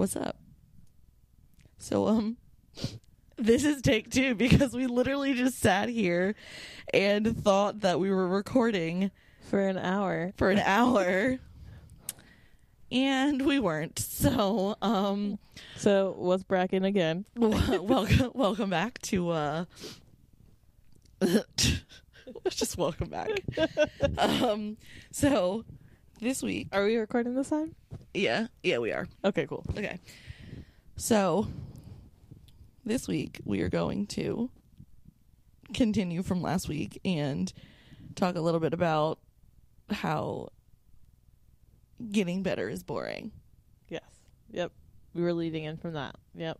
What's 0.00 0.16
up? 0.16 0.38
So 1.76 2.08
um 2.08 2.38
this 3.36 3.64
is 3.64 3.82
take 3.82 4.08
2 4.10 4.34
because 4.34 4.72
we 4.72 4.86
literally 4.86 5.34
just 5.34 5.58
sat 5.58 5.90
here 5.90 6.36
and 6.94 7.36
thought 7.44 7.80
that 7.80 8.00
we 8.00 8.10
were 8.10 8.26
recording 8.26 9.10
For 9.50 9.60
an 9.60 9.76
hour. 9.76 10.32
for 10.38 10.48
an 10.48 10.60
hour. 10.60 11.38
And 12.90 13.44
we 13.44 13.60
weren't. 13.60 13.98
So, 13.98 14.74
um 14.80 15.38
So 15.76 16.14
what's 16.16 16.44
Bracken 16.44 16.86
again? 16.86 17.26
welcome 17.36 18.30
welcome 18.32 18.70
back 18.70 19.02
to 19.02 19.28
uh 19.28 19.64
just 22.48 22.78
welcome 22.78 23.10
back. 23.10 23.28
Um 24.16 24.78
so 25.12 25.66
this 26.20 26.42
week, 26.42 26.68
Are 26.72 26.84
we 26.84 26.96
recording 26.96 27.34
this 27.34 27.50
time? 27.50 27.74
yeah, 28.14 28.46
yeah, 28.62 28.78
we 28.78 28.92
are. 28.92 29.08
Okay, 29.24 29.46
cool. 29.46 29.64
Okay. 29.70 29.98
So 30.96 31.48
this 32.84 33.08
week 33.08 33.40
we 33.44 33.62
are 33.62 33.68
going 33.68 34.06
to 34.08 34.50
continue 35.72 36.22
from 36.22 36.42
last 36.42 36.68
week 36.68 37.00
and 37.04 37.52
talk 38.16 38.36
a 38.36 38.40
little 38.40 38.60
bit 38.60 38.74
about 38.74 39.18
how 39.90 40.48
getting 42.10 42.42
better 42.42 42.68
is 42.68 42.82
boring. 42.82 43.32
Yes. 43.88 44.02
Yep. 44.50 44.72
We 45.14 45.22
were 45.22 45.32
leading 45.32 45.64
in 45.64 45.76
from 45.76 45.94
that. 45.94 46.16
Yep. 46.34 46.58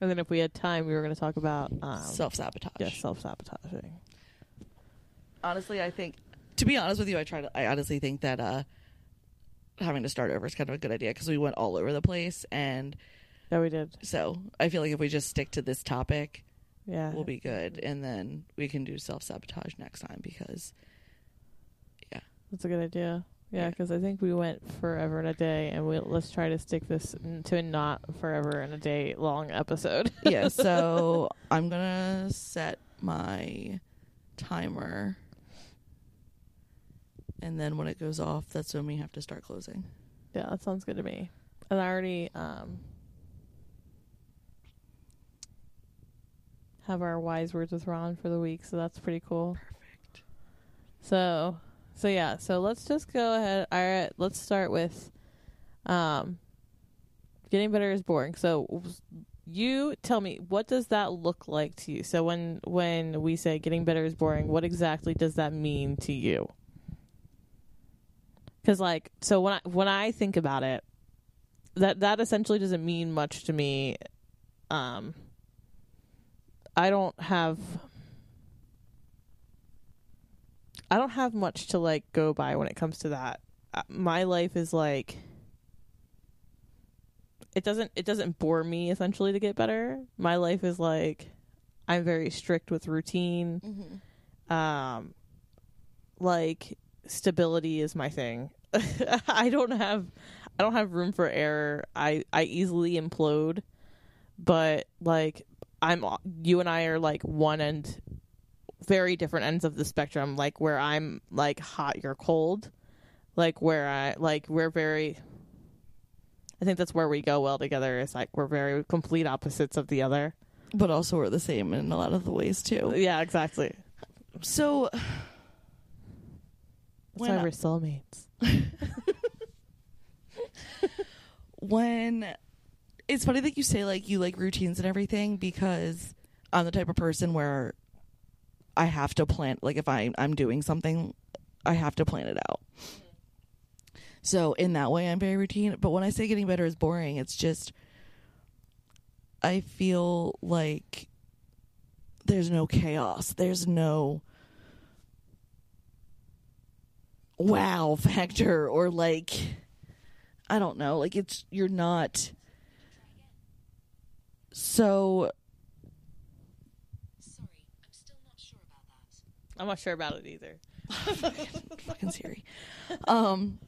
And 0.00 0.10
then 0.10 0.18
if 0.18 0.28
we 0.30 0.38
had 0.38 0.52
time, 0.54 0.86
we 0.86 0.92
were 0.94 1.02
going 1.02 1.14
to 1.14 1.20
talk 1.20 1.36
about 1.36 1.72
um, 1.82 2.00
Self 2.00 2.34
sabotage. 2.34 2.72
yeah, 2.80 2.90
self 2.90 3.20
sabotaging. 3.20 3.92
Honestly, 5.42 5.80
I 5.82 5.90
think 5.90 6.16
to 6.56 6.64
be 6.64 6.76
honest 6.76 6.98
with 6.98 7.08
you, 7.08 7.18
I 7.18 7.24
try 7.24 7.40
to 7.40 7.50
I 7.54 7.66
honestly 7.66 7.98
think 7.98 8.20
that 8.22 8.40
uh 8.40 8.62
having 9.78 10.02
to 10.04 10.08
start 10.08 10.30
over 10.30 10.46
is 10.46 10.54
kind 10.54 10.68
of 10.70 10.74
a 10.74 10.78
good 10.78 10.92
idea 10.92 11.10
because 11.10 11.28
we 11.28 11.36
went 11.38 11.56
all 11.56 11.76
over 11.76 11.92
the 11.92 12.00
place 12.02 12.46
and 12.52 12.96
Yeah, 13.50 13.60
we 13.60 13.68
did. 13.70 13.96
so 14.02 14.40
I 14.60 14.68
feel 14.68 14.82
like 14.82 14.92
if 14.92 15.00
we 15.00 15.08
just 15.08 15.28
stick 15.28 15.50
to 15.52 15.62
this 15.62 15.82
topic, 15.82 16.44
Yeah. 16.86 17.10
we'll 17.12 17.24
be 17.24 17.40
good 17.40 17.80
and 17.82 18.02
then 18.04 18.44
we 18.56 18.68
can 18.68 18.84
do 18.84 18.98
self 18.98 19.22
sabotage 19.24 19.74
next 19.78 20.00
time 20.00 20.20
because 20.22 20.72
Yeah. 22.12 22.20
That's 22.52 22.64
a 22.64 22.68
good 22.68 22.82
idea. 22.84 23.24
Yeah, 23.50 23.62
Yeah. 23.62 23.70
because 23.70 23.90
I 23.90 23.98
think 23.98 24.22
we 24.22 24.32
went 24.32 24.62
forever 24.80 25.18
and 25.18 25.28
a 25.28 25.34
day, 25.34 25.70
and 25.70 25.86
we 25.86 25.98
let's 26.00 26.30
try 26.30 26.48
to 26.48 26.58
stick 26.58 26.86
this 26.88 27.14
n- 27.24 27.42
to 27.44 27.56
a 27.56 27.62
not 27.62 28.00
forever 28.20 28.60
and 28.60 28.72
a 28.74 28.78
day 28.78 29.14
long 29.16 29.50
episode. 29.50 30.10
yeah, 30.22 30.48
so 30.48 31.28
I'm 31.50 31.68
gonna 31.68 32.28
set 32.30 32.78
my 33.00 33.80
timer, 34.36 35.16
and 37.44 37.60
then 37.60 37.76
when 37.76 37.86
it 37.86 38.00
goes 38.00 38.18
off, 38.18 38.46
that's 38.48 38.72
when 38.72 38.86
we 38.86 38.96
have 38.96 39.12
to 39.12 39.20
start 39.20 39.42
closing. 39.42 39.84
yeah, 40.34 40.46
that 40.48 40.62
sounds 40.62 40.82
good 40.82 40.96
to 40.96 41.02
me. 41.02 41.30
And 41.70 41.78
I 41.78 41.86
already 41.86 42.30
um 42.34 42.78
have 46.86 47.02
our 47.02 47.20
wise 47.20 47.52
words 47.52 47.70
with 47.70 47.86
Ron 47.86 48.16
for 48.16 48.30
the 48.30 48.40
week, 48.40 48.64
so 48.64 48.76
that's 48.78 48.98
pretty 48.98 49.20
cool. 49.20 49.56
Perfect. 49.68 50.22
So, 51.02 51.58
so 51.94 52.08
yeah, 52.08 52.38
so 52.38 52.60
let's 52.60 52.86
just 52.86 53.12
go 53.12 53.34
ahead. 53.36 53.66
All 53.70 53.78
right, 53.78 54.10
let's 54.16 54.40
start 54.40 54.70
with 54.70 55.12
um 55.84 56.38
getting 57.50 57.70
better 57.70 57.92
is 57.92 58.02
boring. 58.02 58.34
So 58.34 58.82
you 59.46 59.94
tell 60.02 60.22
me 60.22 60.40
what 60.48 60.66
does 60.66 60.86
that 60.86 61.12
look 61.12 61.46
like 61.46 61.76
to 61.76 61.92
you? 61.92 62.02
So 62.04 62.24
when 62.24 62.60
when 62.64 63.20
we 63.20 63.36
say 63.36 63.58
getting 63.58 63.84
better 63.84 64.06
is 64.06 64.14
boring, 64.14 64.48
what 64.48 64.64
exactly 64.64 65.12
does 65.12 65.34
that 65.34 65.52
mean 65.52 65.98
to 65.98 66.12
you? 66.14 66.48
Cuz 68.64 68.80
like 68.80 69.10
so 69.20 69.40
when 69.40 69.54
I 69.54 69.60
when 69.64 69.88
I 69.88 70.12
think 70.12 70.36
about 70.36 70.62
it, 70.62 70.84
that 71.74 72.00
that 72.00 72.20
essentially 72.20 72.58
doesn't 72.58 72.84
mean 72.84 73.12
much 73.12 73.44
to 73.44 73.52
me. 73.52 73.96
Um 74.70 75.14
I 76.76 76.90
don't 76.90 77.18
have 77.20 77.58
I 80.90 80.96
don't 80.96 81.10
have 81.10 81.34
much 81.34 81.68
to 81.68 81.78
like 81.78 82.04
go 82.12 82.32
by 82.32 82.56
when 82.56 82.68
it 82.68 82.76
comes 82.76 82.98
to 83.00 83.10
that. 83.10 83.40
Uh, 83.72 83.82
My 83.88 84.24
life 84.24 84.56
is 84.56 84.72
like 84.72 85.18
it 87.54 87.64
doesn't 87.64 87.90
it 87.94 88.04
doesn't 88.04 88.38
bore 88.38 88.64
me 88.64 88.90
essentially 88.90 89.32
to 89.32 89.40
get 89.40 89.56
better. 89.56 90.00
My 90.18 90.36
life 90.36 90.64
is 90.64 90.78
like 90.78 91.30
I'm 91.86 92.04
very 92.04 92.30
strict 92.30 92.70
with 92.70 92.88
routine. 92.88 93.60
Mm-hmm. 93.64 94.52
Um 94.52 95.14
like 96.18 96.78
stability 97.06 97.80
is 97.80 97.94
my 97.94 98.08
thing. 98.08 98.50
I 99.28 99.48
don't 99.50 99.72
have 99.72 100.06
I 100.58 100.62
don't 100.62 100.74
have 100.74 100.92
room 100.92 101.12
for 101.12 101.28
error. 101.28 101.84
I 101.94 102.24
I 102.32 102.44
easily 102.44 102.94
implode. 102.94 103.62
But 104.38 104.86
like 105.00 105.46
I'm 105.80 106.04
you 106.42 106.60
and 106.60 106.68
I 106.68 106.84
are 106.86 106.98
like 106.98 107.22
one 107.22 107.60
end 107.60 108.00
very 108.86 109.16
different 109.16 109.46
ends 109.46 109.64
of 109.64 109.76
the 109.76 109.84
spectrum 109.84 110.36
like 110.36 110.60
where 110.60 110.78
I'm 110.78 111.20
like 111.30 111.60
hot 111.60 112.02
you're 112.02 112.14
cold. 112.14 112.70
Like 113.36 113.62
where 113.62 113.88
I 113.88 114.14
like 114.18 114.48
we're 114.48 114.70
very 114.70 115.18
I 116.60 116.64
think 116.64 116.78
that's 116.78 116.94
where 116.94 117.08
we 117.08 117.20
go 117.20 117.40
well 117.40 117.58
together 117.58 118.00
is 118.00 118.14
like 118.14 118.30
we're 118.36 118.46
very 118.46 118.84
complete 118.84 119.26
opposites 119.26 119.76
of 119.76 119.88
the 119.88 120.02
other. 120.02 120.34
But 120.72 120.90
also, 120.90 121.18
we're 121.18 121.30
the 121.30 121.38
same 121.38 121.72
in 121.72 121.92
a 121.92 121.96
lot 121.96 122.12
of 122.12 122.24
the 122.24 122.32
ways 122.32 122.62
too. 122.62 122.92
Yeah, 122.96 123.20
exactly. 123.20 123.74
So, 124.40 124.90
That's 127.14 127.20
when 127.20 127.36
why 127.36 127.42
we're 127.42 127.50
soulmates. 127.50 128.26
when 131.60 132.34
it's 133.08 133.24
funny 133.24 133.40
that 133.40 133.56
you 133.56 133.62
say 133.62 133.84
like 133.84 134.08
you 134.08 134.18
like 134.18 134.36
routines 134.36 134.78
and 134.78 134.86
everything 134.86 135.36
because 135.36 136.14
I'm 136.52 136.64
the 136.64 136.70
type 136.70 136.88
of 136.88 136.96
person 136.96 137.32
where 137.34 137.74
I 138.76 138.86
have 138.86 139.14
to 139.16 139.26
plan 139.26 139.58
like 139.62 139.76
if 139.76 139.88
I 139.88 140.10
I'm 140.18 140.34
doing 140.34 140.62
something 140.62 141.14
I 141.64 141.74
have 141.74 141.94
to 141.96 142.04
plan 142.04 142.26
it 142.26 142.38
out. 142.50 142.60
So 144.22 144.54
in 144.54 144.72
that 144.72 144.90
way 144.90 145.10
I'm 145.10 145.18
very 145.18 145.36
routine, 145.36 145.76
but 145.80 145.90
when 145.90 146.02
I 146.02 146.10
say 146.10 146.26
getting 146.26 146.46
better 146.46 146.64
is 146.64 146.74
boring, 146.74 147.16
it's 147.16 147.36
just 147.36 147.72
I 149.42 149.60
feel 149.60 150.38
like 150.40 151.08
there's 152.24 152.50
no 152.50 152.66
chaos. 152.66 153.34
There's 153.34 153.66
no 153.66 154.22
wow 157.38 157.96
factor 158.00 158.68
or 158.68 158.90
like 158.90 159.30
I 160.48 160.58
don't 160.58 160.76
know, 160.78 160.98
like 160.98 161.16
it's 161.16 161.44
you're 161.50 161.68
not 161.68 162.30
so 164.52 165.30
Sorry, 167.20 167.48
I'm 167.82 167.92
still 167.92 168.16
not 168.24 168.38
sure 168.38 168.58
about 168.66 168.82
that. 169.56 169.62
I'm 169.62 169.66
not 169.66 169.78
sure 169.78 169.92
about 169.92 170.16
it 170.16 170.26
either. 170.26 170.58
fucking 171.86 172.10
Siri. 172.10 172.44
Um 173.08 173.58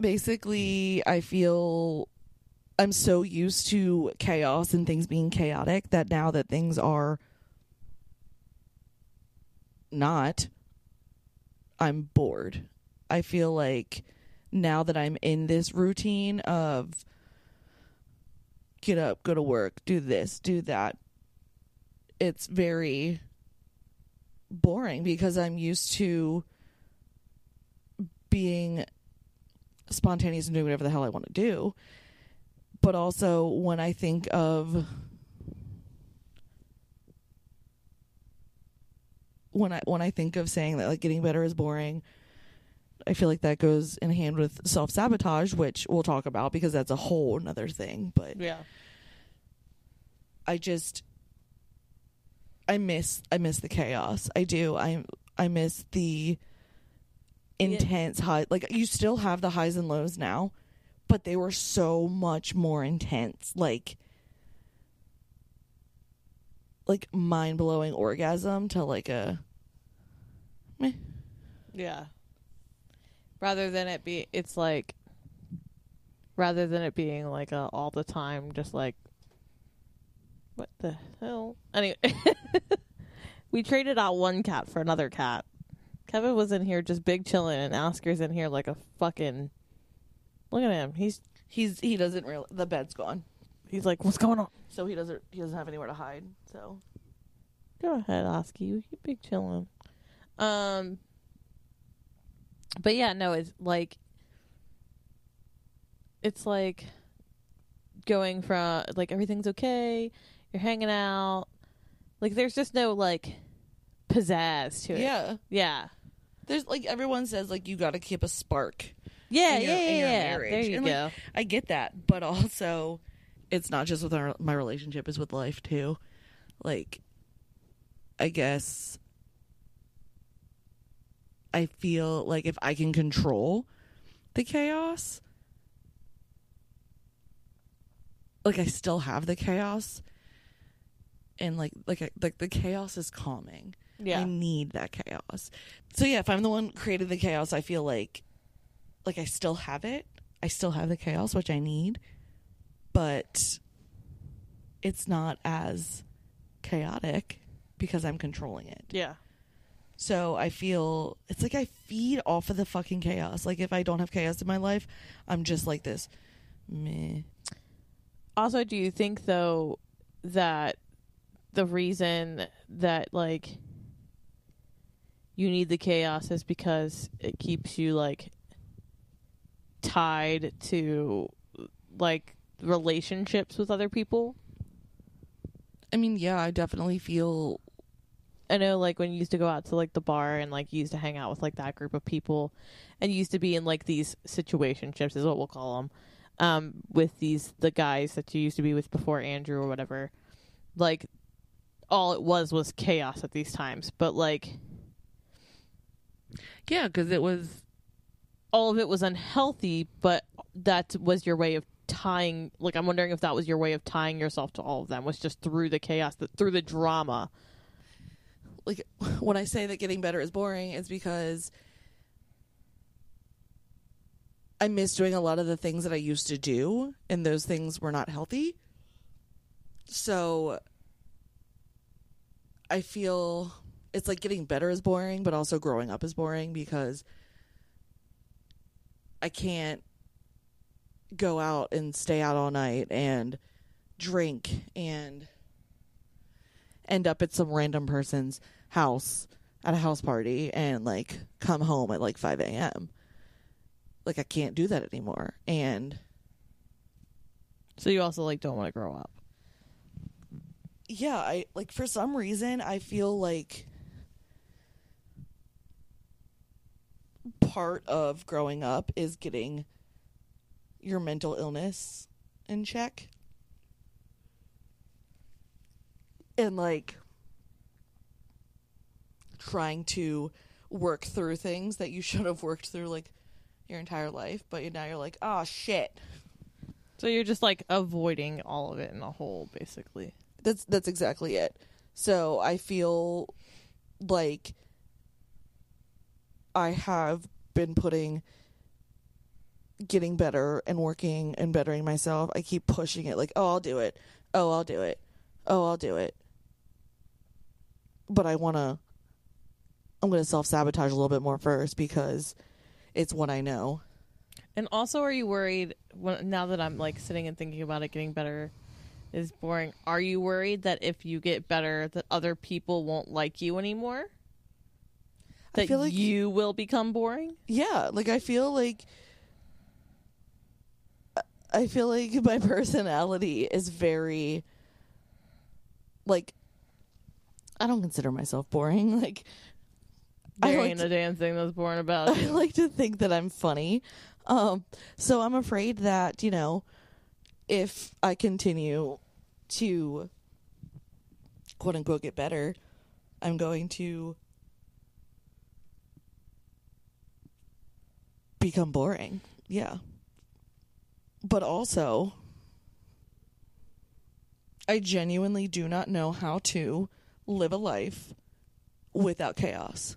basically 0.00 1.02
I 1.06 1.20
feel 1.20 2.08
I'm 2.78 2.92
so 2.92 3.22
used 3.22 3.68
to 3.68 4.12
chaos 4.18 4.74
and 4.74 4.86
things 4.86 5.06
being 5.06 5.30
chaotic 5.30 5.90
that 5.90 6.10
now 6.10 6.30
that 6.32 6.48
things 6.48 6.78
are 6.78 7.18
not 9.90 10.48
I'm 11.82 12.08
bored. 12.14 12.62
I 13.10 13.22
feel 13.22 13.52
like 13.52 14.04
now 14.52 14.84
that 14.84 14.96
I'm 14.96 15.18
in 15.20 15.48
this 15.48 15.74
routine 15.74 16.38
of 16.40 17.04
get 18.80 18.98
up, 18.98 19.24
go 19.24 19.34
to 19.34 19.42
work, 19.42 19.84
do 19.84 19.98
this, 19.98 20.38
do 20.38 20.60
that, 20.62 20.96
it's 22.20 22.46
very 22.46 23.20
boring 24.48 25.02
because 25.02 25.36
I'm 25.36 25.58
used 25.58 25.94
to 25.94 26.44
being 28.30 28.84
spontaneous 29.90 30.46
and 30.46 30.54
doing 30.54 30.66
whatever 30.66 30.84
the 30.84 30.90
hell 30.90 31.02
I 31.02 31.08
want 31.08 31.26
to 31.26 31.32
do. 31.32 31.74
But 32.80 32.94
also 32.94 33.48
when 33.48 33.80
I 33.80 33.92
think 33.92 34.28
of 34.30 34.86
when 39.52 39.72
I 39.72 39.80
when 39.86 40.02
I 40.02 40.10
think 40.10 40.36
of 40.36 40.50
saying 40.50 40.78
that 40.78 40.88
like 40.88 41.00
getting 41.00 41.22
better 41.22 41.42
is 41.44 41.54
boring, 41.54 42.02
I 43.06 43.14
feel 43.14 43.28
like 43.28 43.40
that 43.42 43.58
goes 43.58 43.96
in 43.98 44.10
hand 44.10 44.36
with 44.36 44.66
self 44.66 44.90
sabotage, 44.90 45.54
which 45.54 45.86
we'll 45.88 46.02
talk 46.02 46.26
about 46.26 46.52
because 46.52 46.72
that's 46.72 46.90
a 46.90 46.96
whole 46.96 47.38
another 47.38 47.68
thing. 47.68 48.12
But 48.14 48.38
Yeah. 48.38 48.58
I 50.46 50.58
just 50.58 51.02
I 52.68 52.78
miss 52.78 53.22
I 53.30 53.38
miss 53.38 53.60
the 53.60 53.68
chaos. 53.68 54.28
I 54.34 54.44
do. 54.44 54.76
I 54.76 55.04
I 55.38 55.48
miss 55.48 55.84
the 55.92 56.38
intense 57.58 58.18
high 58.18 58.44
like 58.50 58.66
you 58.70 58.86
still 58.86 59.18
have 59.18 59.40
the 59.40 59.50
highs 59.50 59.76
and 59.76 59.86
lows 59.88 60.18
now, 60.18 60.52
but 61.08 61.24
they 61.24 61.36
were 61.36 61.52
so 61.52 62.08
much 62.08 62.54
more 62.54 62.82
intense. 62.82 63.52
Like 63.54 63.96
like 66.86 67.08
mind 67.12 67.58
blowing 67.58 67.92
orgasm 67.92 68.68
to 68.68 68.84
like 68.84 69.08
a 69.08 69.40
Yeah. 71.72 72.06
Rather 73.40 73.70
than 73.70 73.88
it 73.88 74.04
be, 74.04 74.26
it's 74.32 74.56
like 74.56 74.94
rather 76.36 76.66
than 76.66 76.82
it 76.82 76.94
being 76.94 77.26
like 77.26 77.52
a 77.52 77.68
all 77.72 77.90
the 77.90 78.04
time 78.04 78.52
just 78.52 78.74
like 78.74 78.94
what 80.56 80.68
the 80.80 80.96
hell? 81.20 81.56
Anyway. 81.74 81.96
We 83.52 83.62
traded 83.62 83.98
out 83.98 84.16
one 84.16 84.42
cat 84.42 84.70
for 84.70 84.80
another 84.80 85.10
cat. 85.10 85.44
Kevin 86.06 86.34
was 86.34 86.52
in 86.52 86.64
here 86.64 86.80
just 86.80 87.04
big 87.04 87.26
chilling 87.26 87.58
and 87.58 87.74
oscar's 87.74 88.20
in 88.20 88.32
here 88.32 88.48
like 88.48 88.66
a 88.66 88.76
fucking 88.98 89.50
look 90.50 90.62
at 90.62 90.70
him. 90.70 90.94
He's 90.94 91.20
He's 91.48 91.78
he 91.80 91.98
doesn't 91.98 92.24
real 92.24 92.46
the 92.50 92.64
bed's 92.64 92.94
gone, 92.94 93.24
he's 93.72 93.84
like 93.84 94.04
what's 94.04 94.18
going 94.18 94.38
on? 94.38 94.46
So 94.68 94.86
he 94.86 94.94
doesn't 94.94 95.20
he 95.32 95.40
doesn't 95.40 95.56
have 95.56 95.66
anywhere 95.66 95.88
to 95.88 95.94
hide. 95.94 96.22
So. 96.52 96.80
Go 97.80 97.96
ahead 97.96 98.24
oscar 98.26 98.62
you 98.62 98.84
big 99.02 99.20
chilling. 99.22 99.66
Um 100.38 100.98
but 102.80 102.94
yeah 102.94 103.12
no 103.12 103.32
it's 103.32 103.52
like 103.58 103.96
it's 106.22 106.46
like 106.46 106.84
going 108.06 108.42
from 108.42 108.84
like 108.96 109.10
everything's 109.10 109.48
okay 109.48 110.12
you're 110.52 110.60
hanging 110.60 110.90
out. 110.90 111.46
Like 112.20 112.34
there's 112.34 112.54
just 112.54 112.74
no 112.74 112.92
like 112.92 113.34
pizzazz 114.08 114.84
to 114.86 114.92
it. 114.94 115.00
Yeah, 115.00 115.36
yeah. 115.48 115.88
There's 116.46 116.66
like 116.66 116.84
everyone 116.84 117.26
says 117.26 117.50
like 117.50 117.66
you 117.66 117.76
got 117.76 117.94
to 117.94 117.98
keep 117.98 118.22
a 118.22 118.28
spark. 118.28 118.92
yeah 119.30 119.56
In 119.56 119.62
your- 119.62 119.70
yeah 119.72 119.78
in 119.80 119.98
your 119.98 120.08
yeah, 120.08 120.38
there 120.38 120.60
you 120.60 120.76
And, 120.76 120.84
like, 120.84 120.92
go. 120.94 121.10
I 121.34 121.42
get 121.44 121.68
that, 121.68 122.06
but 122.06 122.22
also 122.22 123.00
it's 123.52 123.70
not 123.70 123.86
just 123.86 124.02
with 124.02 124.12
our, 124.14 124.34
my 124.40 124.54
relationship; 124.54 125.08
it's 125.08 125.18
with 125.18 125.32
life 125.32 125.62
too. 125.62 125.98
Like, 126.64 127.00
I 128.18 128.28
guess 128.30 128.98
I 131.54 131.66
feel 131.66 132.24
like 132.24 132.46
if 132.46 132.58
I 132.62 132.74
can 132.74 132.92
control 132.92 133.66
the 134.34 134.42
chaos, 134.44 135.20
like 138.44 138.58
I 138.58 138.64
still 138.64 139.00
have 139.00 139.26
the 139.26 139.36
chaos, 139.36 140.02
and 141.38 141.56
like 141.56 141.72
like 141.86 142.02
I- 142.02 142.10
like 142.20 142.38
the 142.38 142.48
chaos 142.48 142.96
is 142.96 143.10
calming. 143.10 143.74
yeah 143.98 144.20
I 144.20 144.24
need 144.24 144.70
that 144.70 144.92
chaos. 144.92 145.50
So 145.94 146.04
yeah, 146.06 146.18
if 146.20 146.28
I'm 146.30 146.42
the 146.42 146.48
one 146.50 146.70
created 146.70 147.08
the 147.08 147.16
chaos, 147.16 147.52
I 147.52 147.60
feel 147.60 147.82
like 147.84 148.22
like 149.06 149.18
I 149.18 149.24
still 149.24 149.54
have 149.56 149.84
it. 149.84 150.06
I 150.42 150.48
still 150.48 150.72
have 150.72 150.88
the 150.88 150.96
chaos 150.96 151.34
which 151.34 151.50
I 151.50 151.58
need, 151.60 152.00
but 152.92 153.58
it's 154.82 155.06
not 155.06 155.38
as 155.44 156.02
chaotic 156.62 157.38
because 157.78 158.04
I'm 158.04 158.18
controlling 158.18 158.68
it. 158.68 158.84
yeah 158.90 159.14
So 159.96 160.34
I 160.36 160.50
feel 160.50 161.16
it's 161.28 161.42
like 161.42 161.54
I 161.54 161.64
feed 161.86 162.20
off 162.26 162.50
of 162.50 162.56
the 162.56 162.64
fucking 162.66 163.00
chaos. 163.00 163.46
Like 163.46 163.60
if 163.60 163.72
I 163.72 163.82
don't 163.82 163.98
have 164.00 164.10
chaos 164.10 164.40
in 164.40 164.46
my 164.48 164.56
life, 164.56 164.86
I'm 165.28 165.44
just 165.44 165.66
like 165.66 165.82
this 165.82 166.08
meh. 166.68 167.22
also 168.36 168.64
do 168.64 168.76
you 168.76 168.90
think 168.90 169.26
though 169.26 169.78
that 170.24 170.76
the 171.52 171.66
reason 171.66 172.46
that 172.68 173.12
like 173.12 173.58
you 175.34 175.50
need 175.50 175.68
the 175.68 175.78
chaos 175.78 176.30
is 176.30 176.44
because 176.44 177.10
it 177.18 177.38
keeps 177.38 177.78
you 177.78 177.94
like 177.94 178.30
tied 179.82 180.52
to 180.60 181.28
like 181.98 182.36
relationships 182.62 183.58
with 183.58 183.70
other 183.70 183.88
people? 183.88 184.36
I 185.92 185.96
mean, 185.96 186.18
yeah, 186.18 186.40
I 186.40 186.50
definitely 186.50 186.98
feel 186.98 187.60
I 188.48 188.58
know 188.58 188.78
like 188.78 188.98
when 188.98 189.12
you 189.12 189.18
used 189.18 189.30
to 189.30 189.38
go 189.38 189.48
out 189.48 189.66
to 189.66 189.76
like 189.76 189.92
the 189.94 190.00
bar 190.00 190.36
and 190.36 190.50
like 190.50 190.72
you 190.72 190.80
used 190.80 190.92
to 190.92 190.98
hang 190.98 191.16
out 191.16 191.30
with 191.30 191.42
like 191.42 191.56
that 191.56 191.74
group 191.74 191.94
of 191.94 192.04
people 192.04 192.52
and 193.00 193.10
you 193.10 193.18
used 193.18 193.30
to 193.30 193.38
be 193.38 193.56
in 193.56 193.64
like 193.64 193.84
these 193.84 194.14
situationships 194.26 195.16
is 195.16 195.24
what 195.24 195.38
we'll 195.38 195.46
call 195.46 195.76
them 195.78 195.90
um 196.38 196.74
with 196.90 197.18
these 197.18 197.54
the 197.60 197.70
guys 197.70 198.14
that 198.14 198.34
you 198.34 198.40
used 198.40 198.56
to 198.56 198.62
be 198.62 198.74
with 198.74 198.90
before 198.90 199.20
Andrew 199.20 199.58
or 199.58 199.68
whatever 199.68 200.10
like 200.76 201.06
all 201.88 202.12
it 202.12 202.22
was 202.22 202.52
was 202.52 202.72
chaos 202.72 203.24
at 203.24 203.32
these 203.32 203.52
times 203.52 203.90
but 203.96 204.14
like 204.14 204.58
yeah, 206.68 206.86
because 206.86 207.10
it 207.10 207.22
was 207.22 207.64
all 208.52 208.70
of 208.70 208.78
it 208.78 208.88
was 208.88 209.02
unhealthy 209.02 209.88
but 210.00 210.24
that 210.54 210.94
was 211.00 211.26
your 211.26 211.36
way 211.36 211.54
of 211.54 211.64
tying 211.92 212.50
like 212.58 212.74
I'm 212.76 212.86
wondering 212.86 213.12
if 213.12 213.20
that 213.20 213.34
was 213.34 213.46
your 213.46 213.58
way 213.58 213.74
of 213.74 213.84
tying 213.84 214.18
yourself 214.18 214.52
to 214.54 214.62
all 214.62 214.82
of 214.82 214.88
them 214.88 215.04
was 215.04 215.18
just 215.18 215.40
through 215.40 215.68
the 215.68 215.78
chaos 215.78 216.14
the, 216.16 216.28
through 216.36 216.52
the 216.52 216.62
drama 216.62 217.30
like 218.64 218.86
when 219.20 219.36
I 219.36 219.44
say 219.44 219.66
that 219.66 219.78
getting 219.78 220.00
better 220.00 220.20
is 220.20 220.30
boring, 220.30 220.72
it's 220.72 220.88
because 220.88 221.50
I 224.60 224.68
miss 224.68 224.94
doing 224.94 225.14
a 225.14 225.20
lot 225.20 225.38
of 225.38 225.46
the 225.46 225.56
things 225.56 225.84
that 225.84 225.92
I 225.92 225.96
used 225.96 226.28
to 226.28 226.38
do, 226.38 226.94
and 227.10 227.26
those 227.26 227.44
things 227.44 227.80
were 227.80 227.92
not 227.92 228.08
healthy. 228.08 228.54
So 229.84 230.60
I 232.70 232.80
feel 232.80 233.52
it's 233.92 234.08
like 234.08 234.20
getting 234.20 234.44
better 234.44 234.70
is 234.70 234.80
boring, 234.80 235.22
but 235.22 235.34
also 235.34 235.58
growing 235.58 235.90
up 235.90 236.04
is 236.04 236.14
boring 236.14 236.52
because 236.52 237.04
I 239.20 239.28
can't 239.28 239.82
go 241.16 241.40
out 241.40 241.68
and 241.72 241.94
stay 241.94 242.20
out 242.20 242.36
all 242.36 242.50
night 242.50 242.88
and 242.90 243.38
drink 243.98 244.50
and 244.74 245.28
end 246.88 247.06
up 247.06 247.22
at 247.22 247.32
some 247.32 247.50
random 247.50 247.86
person's 247.86 248.40
house 248.68 249.26
at 249.64 249.74
a 249.74 249.78
house 249.78 250.00
party 250.00 250.52
and 250.52 250.84
like 250.84 251.18
come 251.40 251.60
home 251.60 251.90
at 251.90 252.00
like 252.00 252.18
5 252.18 252.40
a.m. 252.40 252.88
Like 254.04 254.18
I 254.18 254.24
can't 254.24 254.54
do 254.54 254.66
that 254.68 254.82
anymore. 254.92 255.34
And 255.46 255.98
so 257.76 257.90
you 257.90 258.02
also 258.02 258.22
like 258.24 258.40
don't 258.40 258.56
want 258.56 258.68
to 258.68 258.78
grow 258.78 258.94
up 258.94 259.10
yeah, 260.92 261.16
I 261.16 261.46
like 261.54 261.72
for 261.72 261.86
some 261.86 262.16
reason 262.16 262.60
I 262.60 262.78
feel 262.78 263.18
like 263.18 263.66
part 267.40 267.86
of 267.86 268.26
growing 268.26 268.62
up 268.62 268.92
is 268.96 269.16
getting 269.16 269.64
your 270.82 271.00
mental 271.00 271.34
illness 271.34 272.08
in 272.48 272.64
check. 272.64 273.08
And 276.36 276.56
like 276.56 276.96
trying 279.38 279.84
to 279.84 280.30
work 280.70 281.04
through 281.04 281.36
things 281.36 281.76
that 281.76 281.90
you 281.90 282.02
should 282.02 282.26
have 282.26 282.42
worked 282.42 282.68
through 282.68 282.88
like 282.88 283.10
your 283.68 283.80
entire 283.80 284.10
life, 284.10 284.44
but 284.50 284.70
now 284.72 284.84
you're 284.84 284.96
like, 284.96 285.16
"Oh 285.22 285.44
shit." 285.44 285.98
So 286.98 287.06
you're 287.06 287.24
just 287.24 287.42
like 287.42 287.64
avoiding 287.68 288.42
all 288.42 288.72
of 288.72 288.78
it 288.78 288.92
in 288.92 289.02
a 289.02 289.10
whole, 289.10 289.48
basically. 289.58 290.14
That's 290.42 290.64
that's 290.64 290.88
exactly 290.88 291.36
it. 291.36 291.56
So 291.94 292.38
I 292.40 292.56
feel 292.56 293.34
like 294.00 294.54
I 296.54 296.70
have 296.70 297.26
been 297.54 297.74
putting 297.74 298.22
getting 299.88 300.16
better 300.16 300.62
and 300.66 300.78
working 300.78 301.34
and 301.36 301.52
bettering 301.52 301.84
myself. 301.84 302.30
I 302.34 302.42
keep 302.42 302.66
pushing 302.66 303.06
it 303.06 303.16
like, 303.16 303.32
"Oh, 303.36 303.48
I'll 303.48 303.60
do 303.60 303.78
it. 303.78 303.96
Oh, 304.34 304.50
I'll 304.52 304.64
do 304.64 304.82
it. 304.82 304.98
Oh, 305.46 305.64
I'll 305.66 305.76
do 305.76 305.96
it." 305.96 306.14
But 308.08 308.26
I 308.26 308.36
want 308.36 308.56
to 308.56 308.78
I'm 310.02 310.10
going 310.10 310.20
to 310.20 310.28
self-sabotage 310.28 310.90
a 310.90 310.94
little 310.94 311.08
bit 311.08 311.22
more 311.22 311.38
first 311.38 311.76
because 311.76 312.34
it's 312.92 313.14
what 313.14 313.30
I 313.30 313.40
know. 313.40 313.82
And 314.56 314.66
also, 314.72 315.00
are 315.00 315.12
you 315.12 315.26
worried 315.28 315.76
when, 315.94 316.28
now 316.28 316.46
that 316.46 316.60
I'm 316.60 316.76
like 316.76 316.98
sitting 316.98 317.28
and 317.28 317.38
thinking 317.38 317.62
about 317.62 317.82
it 317.82 317.88
getting 317.92 318.12
better 318.12 318.50
is 319.12 319.30
boring? 319.30 319.72
Are 319.86 320.00
you 320.00 320.20
worried 320.20 320.62
that 320.62 320.78
if 320.82 321.04
you 321.06 321.20
get 321.20 321.46
better, 321.46 321.86
that 321.92 322.04
other 322.10 322.34
people 322.34 322.84
won't 322.84 323.12
like 323.12 323.40
you 323.40 323.58
anymore? 323.58 324.06
I 325.54 325.60
That 325.60 325.68
feel 325.68 325.78
like- 325.78 325.92
you 325.92 326.28
will 326.28 326.52
become 326.52 326.92
boring? 326.92 327.36
Yeah, 327.46 327.90
like 327.92 328.08
I 328.08 328.18
feel 328.18 328.52
like 328.52 328.84
I 331.52 331.66
feel 331.66 331.88
like 331.88 332.12
my 332.24 332.38
personality 332.54 333.44
is 333.44 333.68
very 333.68 334.44
like 336.06 336.32
I 337.60 337.66
don't 337.66 337.80
consider 337.82 338.10
myself 338.10 338.48
boring. 338.50 339.00
Like 339.02 339.24
I 340.42 340.50
There 340.52 340.60
like 340.60 340.70
ain't 340.70 340.80
to- 340.80 340.86
a 340.86 340.88
damn 340.88 341.14
thing 341.16 341.36
that's 341.36 341.52
boring 341.52 341.78
about 341.86 342.08
I 342.10 342.26
like 342.30 342.54
to 342.54 342.68
think 342.68 342.98
that 342.98 343.12
I'm 343.12 343.28
funny. 343.28 343.82
Um 344.26 344.64
so 344.96 345.20
I'm 345.20 345.34
afraid 345.34 345.78
that, 345.78 346.22
you 346.22 346.30
know, 346.30 346.64
if 347.48 347.94
I 348.02 348.14
continue 348.14 348.98
to 349.50 350.08
quote 351.58 351.76
unquote 351.76 352.02
get 352.02 352.16
better, 352.16 352.54
I'm 353.20 353.36
going 353.36 353.68
to 353.70 354.16
become 358.40 358.72
boring. 358.72 359.20
Yeah. 359.46 359.76
But 361.24 361.42
also 361.42 362.14
I 364.68 364.78
genuinely 364.78 365.48
do 365.48 365.68
not 365.68 365.88
know 365.88 366.12
how 366.12 366.38
to 366.44 366.88
live 367.26 367.52
a 367.52 367.56
life 367.56 368.14
without 368.94 369.36
chaos. 369.36 369.96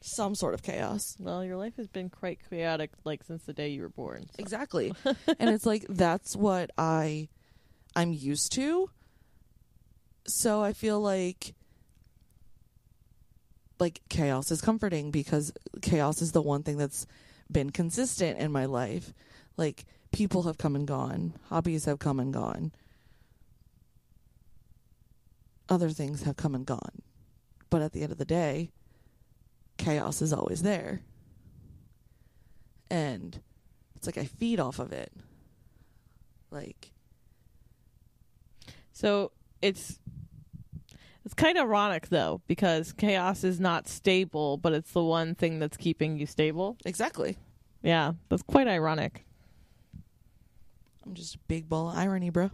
some 0.00 0.34
sort 0.34 0.54
of 0.54 0.62
chaos. 0.62 1.16
Well, 1.18 1.44
your 1.44 1.56
life 1.56 1.76
has 1.78 1.88
been 1.88 2.08
quite 2.10 2.38
chaotic, 2.48 2.90
like 3.04 3.24
since 3.24 3.42
the 3.44 3.52
day 3.52 3.70
you 3.70 3.82
were 3.82 3.88
born. 3.88 4.22
so- 4.28 4.34
Exactly. 4.38 4.92
and 5.38 5.50
it's 5.50 5.66
like 5.66 5.84
that's 5.88 6.36
what 6.36 6.70
I 6.78 7.28
I'm 7.94 8.12
used 8.12 8.52
to. 8.52 8.90
So 10.26 10.62
I 10.62 10.72
feel 10.72 11.00
like 11.00 11.54
like 13.78 14.00
chaos 14.08 14.50
is 14.50 14.60
comforting 14.60 15.10
because 15.10 15.52
chaos 15.82 16.22
is 16.22 16.32
the 16.32 16.42
one 16.42 16.62
thing 16.62 16.78
that's 16.78 17.06
been 17.50 17.70
consistent 17.70 18.38
in 18.38 18.50
my 18.52 18.64
life. 18.66 19.12
Like 19.56 19.84
people 20.12 20.44
have 20.44 20.58
come 20.58 20.76
and 20.76 20.86
gone, 20.86 21.34
hobbies 21.48 21.84
have 21.86 21.98
come 21.98 22.20
and 22.20 22.32
gone. 22.32 22.72
Other 25.68 25.90
things 25.90 26.22
have 26.22 26.36
come 26.36 26.54
and 26.54 26.64
gone. 26.64 27.02
But 27.70 27.82
at 27.82 27.92
the 27.92 28.02
end 28.02 28.12
of 28.12 28.18
the 28.18 28.24
day, 28.24 28.70
chaos 29.78 30.22
is 30.22 30.32
always 30.32 30.62
there. 30.62 31.00
And 32.90 33.40
it's 33.96 34.06
like 34.06 34.18
I 34.18 34.24
feed 34.24 34.60
off 34.60 34.78
of 34.78 34.92
it. 34.92 35.12
Like 36.50 36.92
So 38.92 39.32
it's 39.60 39.98
it's 41.24 41.34
kind 41.34 41.58
of 41.58 41.64
ironic 41.66 42.08
though 42.08 42.40
because 42.46 42.92
chaos 42.92 43.42
is 43.42 43.58
not 43.58 43.88
stable, 43.88 44.56
but 44.56 44.72
it's 44.72 44.92
the 44.92 45.02
one 45.02 45.34
thing 45.34 45.58
that's 45.58 45.76
keeping 45.76 46.16
you 46.18 46.26
stable. 46.26 46.76
exactly. 46.84 47.36
Yeah, 47.82 48.12
that's 48.28 48.42
quite 48.42 48.68
ironic. 48.68 49.24
I'm 51.06 51.14
just 51.14 51.36
a 51.36 51.38
big 51.46 51.68
ball 51.68 51.90
of 51.90 51.96
irony, 51.96 52.30
bro. 52.30 52.50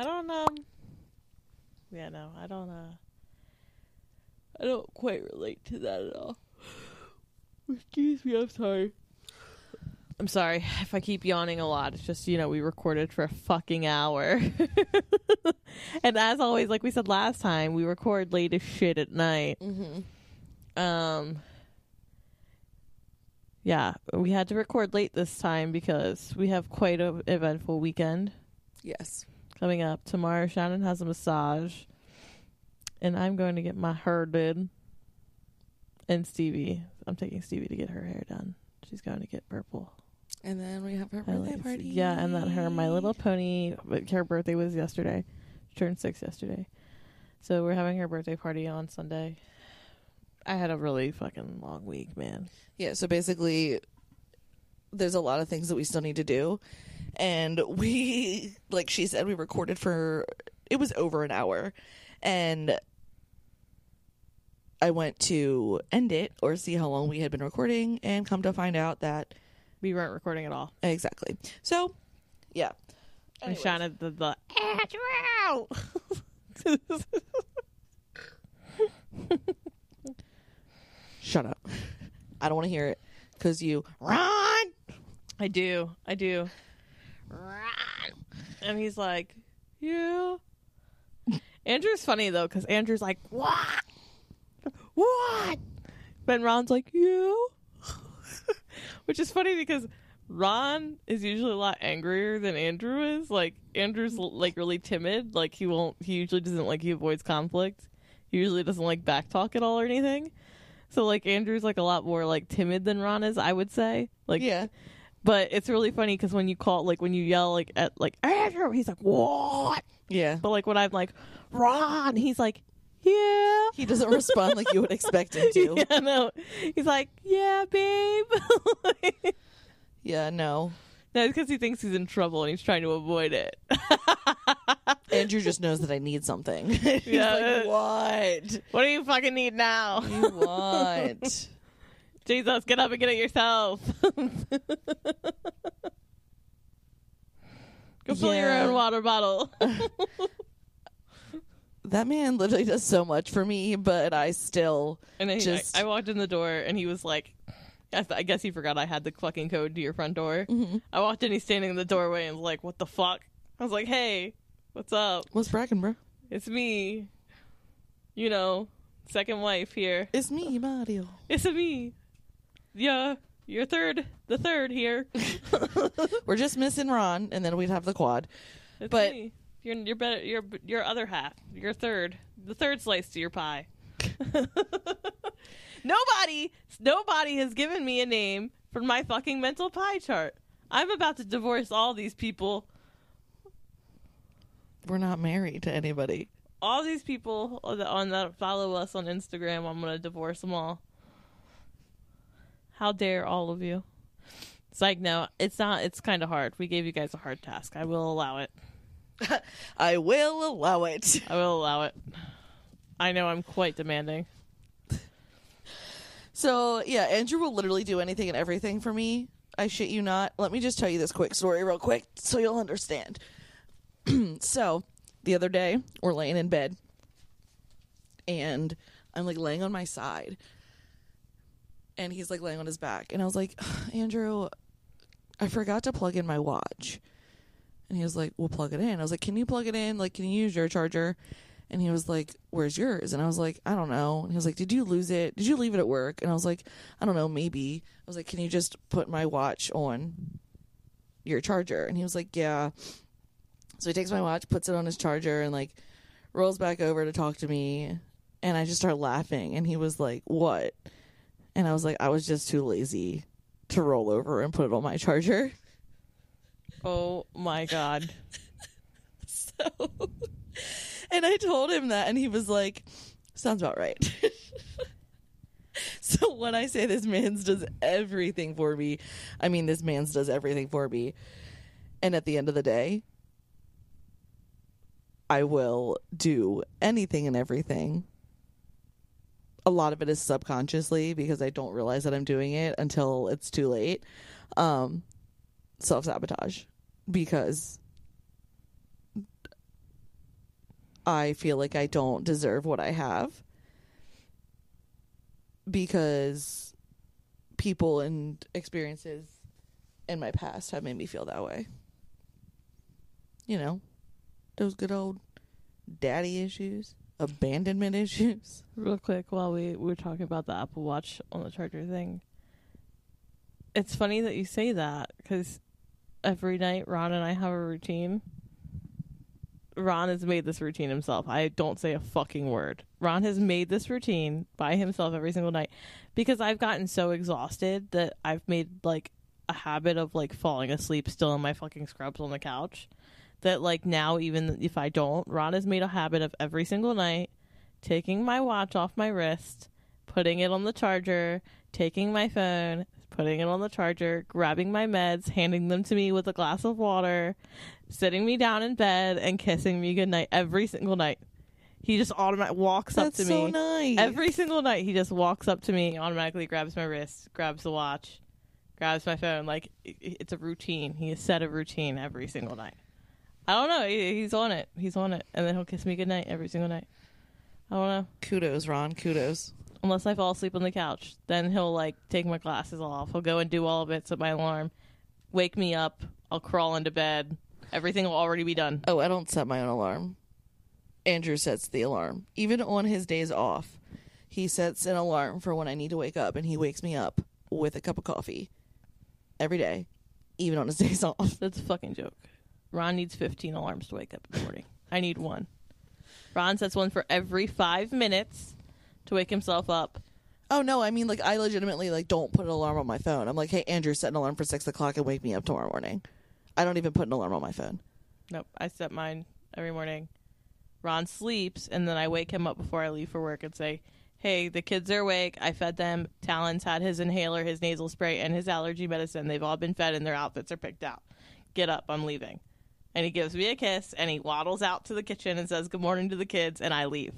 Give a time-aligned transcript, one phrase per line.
[0.00, 0.46] I don't um
[1.90, 2.92] Yeah, no, I don't uh
[4.60, 6.36] I don't quite relate to that at all.
[7.72, 8.92] Excuse me, I'm sorry.
[10.20, 11.94] I'm sorry if I keep yawning a lot.
[11.94, 14.40] It's just, you know, we recorded for a fucking hour.
[16.02, 19.58] and as always, like we said last time, we record late as shit at night.
[19.60, 20.00] Mm-hmm.
[20.78, 21.40] Um
[23.64, 28.32] Yeah, we had to record late this time because we have quite a eventful weekend
[28.82, 29.26] Yes.
[29.58, 30.04] coming up.
[30.04, 31.74] Tomorrow Shannon has a massage.
[33.00, 34.68] And I'm going to get my hair did.
[36.08, 36.82] And Stevie.
[37.06, 38.54] I'm taking Stevie to get her hair done.
[38.88, 39.92] She's going to get purple.
[40.42, 41.62] And then we have her birthday highlights.
[41.62, 41.82] party.
[41.84, 43.74] Yeah, and then her My Little Pony.
[43.84, 45.24] but Her birthday was yesterday.
[45.70, 46.66] She turned six yesterday.
[47.40, 49.36] So we're having her birthday party on Sunday.
[50.48, 52.48] I had a really fucking long week, man.
[52.78, 53.80] Yeah, so basically
[54.92, 56.58] there's a lot of things that we still need to do.
[57.16, 60.24] And we like she said we recorded for
[60.70, 61.72] it was over an hour.
[62.22, 62.78] And
[64.80, 68.42] I went to end it or see how long we had been recording and come
[68.42, 69.34] to find out that
[69.82, 70.72] We weren't recording at all.
[70.82, 71.36] exactly.
[71.62, 71.94] So,
[72.54, 72.70] yeah.
[73.42, 73.62] And Anyways.
[73.62, 75.66] Shannon did the Andrew.
[81.28, 81.68] Shut up.
[82.40, 82.98] I don't want to hear it
[83.38, 84.72] cuz you run.
[85.38, 85.94] I do.
[86.06, 86.48] I do.
[88.62, 89.34] And he's like,
[89.78, 90.36] yeah.
[91.66, 93.84] Andrew's funny though, because Andrew's like, what?
[94.94, 95.58] What?
[96.24, 97.34] But Ron's like, yeah.
[99.04, 99.86] Which is funny because
[100.30, 103.30] Ron is usually a lot angrier than Andrew is.
[103.30, 105.34] Like Andrew's like really timid.
[105.34, 105.94] Like he won't.
[106.00, 106.80] He usually doesn't like.
[106.80, 107.86] He avoids conflict.
[108.30, 110.32] He usually doesn't like backtalk at all or anything.
[110.90, 113.38] So like Andrew's like a lot more like timid than Ron is.
[113.38, 114.10] I would say.
[114.26, 114.66] Like Yeah.
[115.24, 118.16] but it's really funny because when you call, like, when you yell, like, at, like,
[118.22, 119.82] Andrew, he's like, what?
[120.08, 120.36] Yeah.
[120.40, 121.10] But, like, when I'm like,
[121.50, 122.62] Ron, he's like,
[123.02, 123.68] yeah.
[123.74, 125.84] He doesn't respond like you would expect him to.
[125.90, 126.30] yeah, no.
[126.74, 128.24] He's like, yeah, babe.
[130.02, 130.72] Yeah, no.
[131.14, 133.56] no, it's because he thinks he's in trouble and he's trying to avoid it.
[135.12, 136.68] Andrew just knows that I need something.
[136.70, 137.34] He's Yeah.
[137.64, 138.60] like, what?
[138.72, 140.00] what do you fucking need now?
[140.02, 141.48] You want?
[142.26, 143.80] Jesus, get up and get it yourself.
[148.06, 149.52] Go fill your own water bottle.
[151.84, 155.82] that man literally does so much for me, but I still And then Just- I,
[155.82, 157.34] I walked in the door and he was like,
[157.92, 160.46] I, th- I guess he forgot I had the fucking code to your front door.
[160.48, 160.82] Mhm.
[160.92, 163.20] I walked in, he's standing in the doorway and was like, what the fuck?
[163.58, 164.34] I was like, hey,
[164.78, 165.24] what's up?
[165.32, 165.96] what's bragging, bro?
[166.30, 167.08] It's me.
[168.14, 168.68] You know,
[169.10, 170.08] second wife here.
[170.12, 171.08] It's me, Mario.
[171.28, 171.94] It's a me.
[172.74, 175.06] Yeah, you're third, the third here.
[176.26, 178.28] We're just missing Ron, and then we'd have the quad.
[178.78, 179.32] It's But- me.
[179.64, 180.22] You're, you're better.
[180.22, 181.32] You're your other half.
[181.52, 182.16] You're third.
[182.46, 183.66] The third slice to your pie.
[185.82, 190.36] nobody, nobody has given me a name for my fucking mental pie chart.
[190.70, 192.68] I'm about to divorce all these people.
[194.88, 196.28] We're not married to anybody.
[196.60, 199.68] All these people on that, on that follow us on Instagram.
[199.68, 200.80] I'm gonna divorce them all.
[202.72, 203.82] How dare all of you?
[204.70, 205.82] It's like no, it's not.
[205.82, 206.54] It's kind of hard.
[206.58, 207.74] We gave you guys a hard task.
[207.76, 208.50] I will allow it.
[209.76, 211.20] I will allow it.
[211.28, 211.94] I will allow it.
[212.98, 214.26] I know I'm quite demanding.
[216.32, 219.26] So yeah, Andrew will literally do anything and everything for me.
[219.58, 220.32] I shit you not.
[220.38, 223.18] Let me just tell you this quick story real quick so you'll understand.
[224.40, 224.84] so
[225.24, 226.76] the other day we're laying in bed
[228.26, 228.76] and
[229.14, 230.36] I'm like laying on my side
[231.96, 233.58] and he's like laying on his back and I was like,
[233.94, 234.48] Andrew,
[235.40, 237.00] I forgot to plug in my watch.
[237.88, 239.74] And he was like, "We'll plug it in." I was like, "Can you plug it
[239.74, 239.98] in?
[239.98, 241.16] Like, can you use your charger?"
[241.70, 244.36] And he was like, "Where's yours?" And I was like, "I don't know." And he
[244.36, 245.36] was like, "Did you lose it?
[245.36, 246.64] Did you leave it at work?" And I was like,
[247.00, 250.38] "I don't know, maybe." I was like, "Can you just put my watch on
[251.24, 252.70] your charger?" And he was like, "Yeah."
[253.78, 255.70] So he takes my watch, puts it on his charger, and like
[256.32, 257.98] rolls back over to talk to me.
[258.42, 259.56] And I just start laughing.
[259.56, 260.74] And he was like, What?
[261.54, 263.24] And I was like, I was just too lazy
[263.68, 265.52] to roll over and put it on my charger.
[266.84, 268.10] Oh my god.
[269.60, 269.66] So,
[271.10, 272.84] and I told him that, and he was like,
[273.34, 273.98] Sounds about right.
[276.00, 278.98] so when I say this man's does everything for me,
[279.40, 281.14] I mean, this man's does everything for me.
[282.02, 283.02] And at the end of the day,
[285.30, 288.04] I will do anything and everything.
[289.66, 293.28] A lot of it is subconsciously because I don't realize that I'm doing it until
[293.28, 294.04] it's too late.
[294.56, 295.02] Um,
[295.80, 296.64] Self sabotage
[297.08, 297.78] because
[301.06, 303.42] I feel like I don't deserve what I have
[305.70, 306.74] because
[307.56, 309.24] people and experiences
[310.08, 311.66] in my past have made me feel that way.
[313.46, 313.80] You know,
[314.58, 315.18] those good old
[316.00, 318.62] daddy issues, abandonment issues.
[318.76, 322.20] Real quick, while we were talking about the Apple Watch on the charger thing,
[323.74, 325.60] it's funny that you say that because
[326.22, 328.20] every night Ron and I have a routine.
[329.76, 331.28] Ron has made this routine himself.
[331.28, 332.82] I don't say a fucking word.
[332.98, 335.70] Ron has made this routine by himself every single night
[336.16, 339.12] because I've gotten so exhausted that I've made like
[339.48, 342.88] a habit of like falling asleep still in my fucking scrubs on the couch.
[343.42, 346.94] That like now, even if I don't, Ron has made a habit of every single
[346.94, 347.30] night
[347.80, 349.68] taking my watch off my wrist,
[350.06, 351.40] putting it on the charger,
[351.72, 356.12] taking my phone, putting it on the charger, grabbing my meds, handing them to me
[356.12, 357.36] with a glass of water,
[357.88, 361.18] sitting me down in bed, and kissing me goodnight every single night.
[361.80, 363.50] He just automatically walks That's up to so me.
[363.52, 363.98] nice.
[363.98, 367.70] Every single night, he just walks up to me, automatically grabs my wrist, grabs the
[367.70, 368.20] watch,
[368.76, 369.46] grabs my phone.
[369.46, 370.94] Like, it's a routine.
[370.94, 372.74] He has set a routine every single night.
[373.48, 373.88] I don't know.
[373.88, 374.68] He, he's on it.
[374.78, 375.26] He's on it.
[375.32, 376.84] And then he'll kiss me goodnight every single night.
[377.70, 378.06] I don't know.
[378.20, 378.94] kudos, Ron.
[378.94, 379.54] Kudos.
[379.82, 381.14] Unless I fall asleep on the couch.
[381.28, 383.10] Then he'll, like, take my glasses off.
[383.10, 384.70] He'll go and do all of it, set my alarm,
[385.32, 386.02] wake me up.
[386.30, 387.38] I'll crawl into bed.
[387.72, 388.84] Everything will already be done.
[388.86, 390.16] Oh, I don't set my own alarm.
[391.06, 392.26] Andrew sets the alarm.
[392.36, 393.78] Even on his days off,
[394.28, 396.94] he sets an alarm for when I need to wake up, and he wakes me
[396.94, 398.50] up with a cup of coffee
[399.40, 399.86] every day,
[400.36, 401.38] even on his days off.
[401.38, 402.14] That's a fucking joke.
[402.72, 404.64] Ron needs 15 alarms to wake up in the morning.
[404.90, 405.46] I need one.
[406.34, 408.54] Ron sets one for every five minutes
[409.06, 410.00] to wake himself up.
[410.50, 413.28] Oh no, I mean like I legitimately like don't put an alarm on my phone.
[413.28, 415.70] I'm like, hey Andrew, set an alarm for six o'clock and wake me up tomorrow
[415.70, 416.02] morning.
[416.56, 417.80] I don't even put an alarm on my phone.
[418.30, 419.26] Nope, I set mine
[419.56, 420.08] every morning.
[420.82, 423.80] Ron sleeps, and then I wake him up before I leave for work and say,
[424.18, 425.36] Hey, the kids are awake.
[425.40, 426.08] I fed them.
[426.22, 429.28] Talon's had his inhaler, his nasal spray, and his allergy medicine.
[429.28, 431.02] They've all been fed, and their outfits are picked out.
[431.54, 432.40] Get up, I'm leaving.
[432.94, 435.68] And he gives me a kiss, and he waddles out to the kitchen and says,
[435.68, 437.14] Good morning to the kids, and I leave.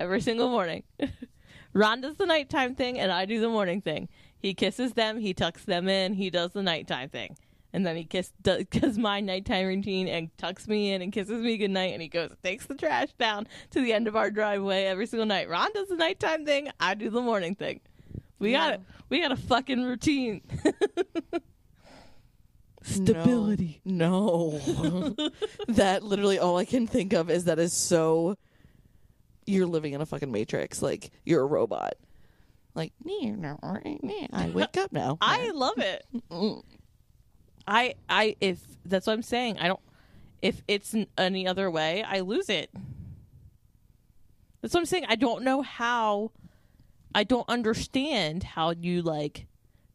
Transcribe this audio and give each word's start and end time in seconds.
Every 0.00 0.20
single 0.20 0.48
morning. 0.48 0.82
Ron 1.74 2.00
does 2.00 2.16
the 2.16 2.26
nighttime 2.26 2.74
thing, 2.74 2.98
and 2.98 3.12
I 3.12 3.24
do 3.24 3.40
the 3.40 3.48
morning 3.48 3.80
thing. 3.80 4.08
He 4.38 4.54
kisses 4.54 4.94
them, 4.94 5.18
he 5.18 5.32
tucks 5.32 5.64
them 5.64 5.88
in, 5.88 6.14
he 6.14 6.28
does 6.28 6.52
the 6.52 6.62
nighttime 6.62 7.08
thing. 7.08 7.36
And 7.72 7.86
then 7.86 7.96
he 7.96 8.04
kiss, 8.04 8.32
does, 8.42 8.64
does 8.70 8.98
my 8.98 9.20
nighttime 9.20 9.66
routine 9.66 10.08
and 10.08 10.36
tucks 10.36 10.68
me 10.68 10.92
in 10.92 11.00
and 11.00 11.12
kisses 11.12 11.40
me 11.40 11.56
goodnight. 11.56 11.92
And 11.92 12.02
he 12.02 12.08
goes, 12.08 12.30
takes 12.42 12.66
the 12.66 12.74
trash 12.74 13.12
down 13.18 13.46
to 13.70 13.80
the 13.80 13.92
end 13.92 14.08
of 14.08 14.16
our 14.16 14.30
driveway 14.30 14.84
every 14.84 15.06
single 15.06 15.26
night. 15.26 15.48
Ron 15.48 15.72
does 15.72 15.88
the 15.88 15.96
nighttime 15.96 16.44
thing, 16.44 16.70
I 16.80 16.94
do 16.94 17.08
the 17.08 17.22
morning 17.22 17.54
thing. 17.54 17.80
We 18.38 18.52
got 18.52 18.74
it. 18.74 18.80
We 19.08 19.20
got 19.20 19.30
a 19.30 19.36
fucking 19.36 19.84
routine. 19.84 20.42
No. 23.84 24.58
No. 24.64 25.14
that 25.68 26.02
literally 26.02 26.38
all 26.38 26.56
I 26.58 26.64
can 26.64 26.86
think 26.86 27.12
of 27.12 27.30
is 27.30 27.44
that 27.44 27.58
is 27.58 27.72
so 27.72 28.36
you're 29.46 29.66
living 29.66 29.92
in 29.92 30.00
a 30.00 30.06
fucking 30.06 30.30
matrix. 30.30 30.82
Like 30.82 31.10
you're 31.24 31.42
a 31.42 31.46
robot. 31.46 31.94
Like 32.74 32.92
I 34.32 34.50
wake 34.50 34.76
up 34.76 34.92
now. 34.92 35.18
I 35.20 35.50
love 35.50 35.78
it. 35.78 36.04
I 37.66 37.94
I 38.08 38.36
if 38.40 38.60
that's 38.84 39.06
what 39.06 39.12
I'm 39.12 39.22
saying. 39.22 39.58
I 39.58 39.68
don't 39.68 39.80
if 40.40 40.62
it's 40.66 40.94
any 41.16 41.46
other 41.46 41.70
way, 41.70 42.02
I 42.02 42.20
lose 42.20 42.48
it. 42.48 42.70
That's 44.60 44.74
what 44.74 44.80
I'm 44.80 44.86
saying. 44.86 45.06
I 45.08 45.16
don't 45.16 45.44
know 45.44 45.62
how 45.62 46.32
I 47.14 47.24
don't 47.24 47.48
understand 47.48 48.42
how 48.42 48.70
you 48.70 49.02
like 49.02 49.46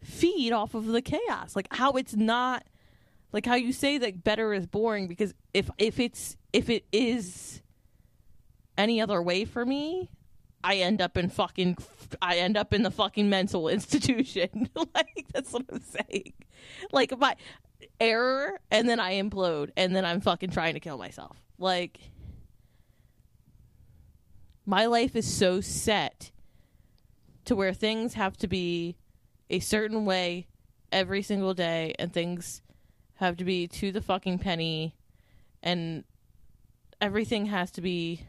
feed 0.01 0.51
off 0.51 0.73
of 0.73 0.85
the 0.87 1.01
chaos. 1.01 1.55
Like 1.55 1.67
how 1.71 1.93
it's 1.93 2.15
not 2.15 2.63
like 3.31 3.45
how 3.45 3.55
you 3.55 3.73
say 3.73 3.97
that 3.97 4.23
better 4.23 4.53
is 4.53 4.65
boring 4.65 5.07
because 5.07 5.33
if 5.53 5.69
if 5.77 5.99
it's 5.99 6.37
if 6.53 6.69
it 6.69 6.85
is 6.91 7.61
any 8.77 9.01
other 9.01 9.21
way 9.21 9.45
for 9.45 9.65
me, 9.65 10.09
I 10.63 10.77
end 10.77 11.01
up 11.01 11.17
in 11.17 11.29
fucking 11.29 11.77
I 12.21 12.37
end 12.37 12.57
up 12.57 12.73
in 12.73 12.83
the 12.83 12.91
fucking 12.91 13.29
mental 13.29 13.67
institution. 13.69 14.69
like 14.95 15.25
that's 15.33 15.51
what 15.51 15.65
I'm 15.71 15.81
saying. 15.81 16.33
Like 16.91 17.17
my 17.17 17.35
error 17.99 18.59
and 18.71 18.87
then 18.87 18.99
I 18.99 19.15
implode 19.15 19.71
and 19.77 19.95
then 19.95 20.05
I'm 20.05 20.21
fucking 20.21 20.51
trying 20.51 20.73
to 20.75 20.79
kill 20.79 20.97
myself. 20.97 21.37
Like 21.57 21.99
my 24.65 24.85
life 24.85 25.15
is 25.15 25.31
so 25.31 25.61
set 25.61 26.31
to 27.45 27.55
where 27.55 27.73
things 27.73 28.15
have 28.15 28.35
to 28.37 28.47
be 28.47 28.97
a 29.49 29.59
certain 29.59 30.05
way 30.05 30.47
every 30.91 31.21
single 31.21 31.53
day 31.53 31.95
and 31.97 32.11
things 32.11 32.61
have 33.17 33.37
to 33.37 33.43
be 33.43 33.67
to 33.67 33.91
the 33.91 34.01
fucking 34.01 34.39
penny 34.39 34.95
and 35.63 36.03
everything 37.01 37.47
has 37.47 37.71
to 37.71 37.81
be 37.81 38.21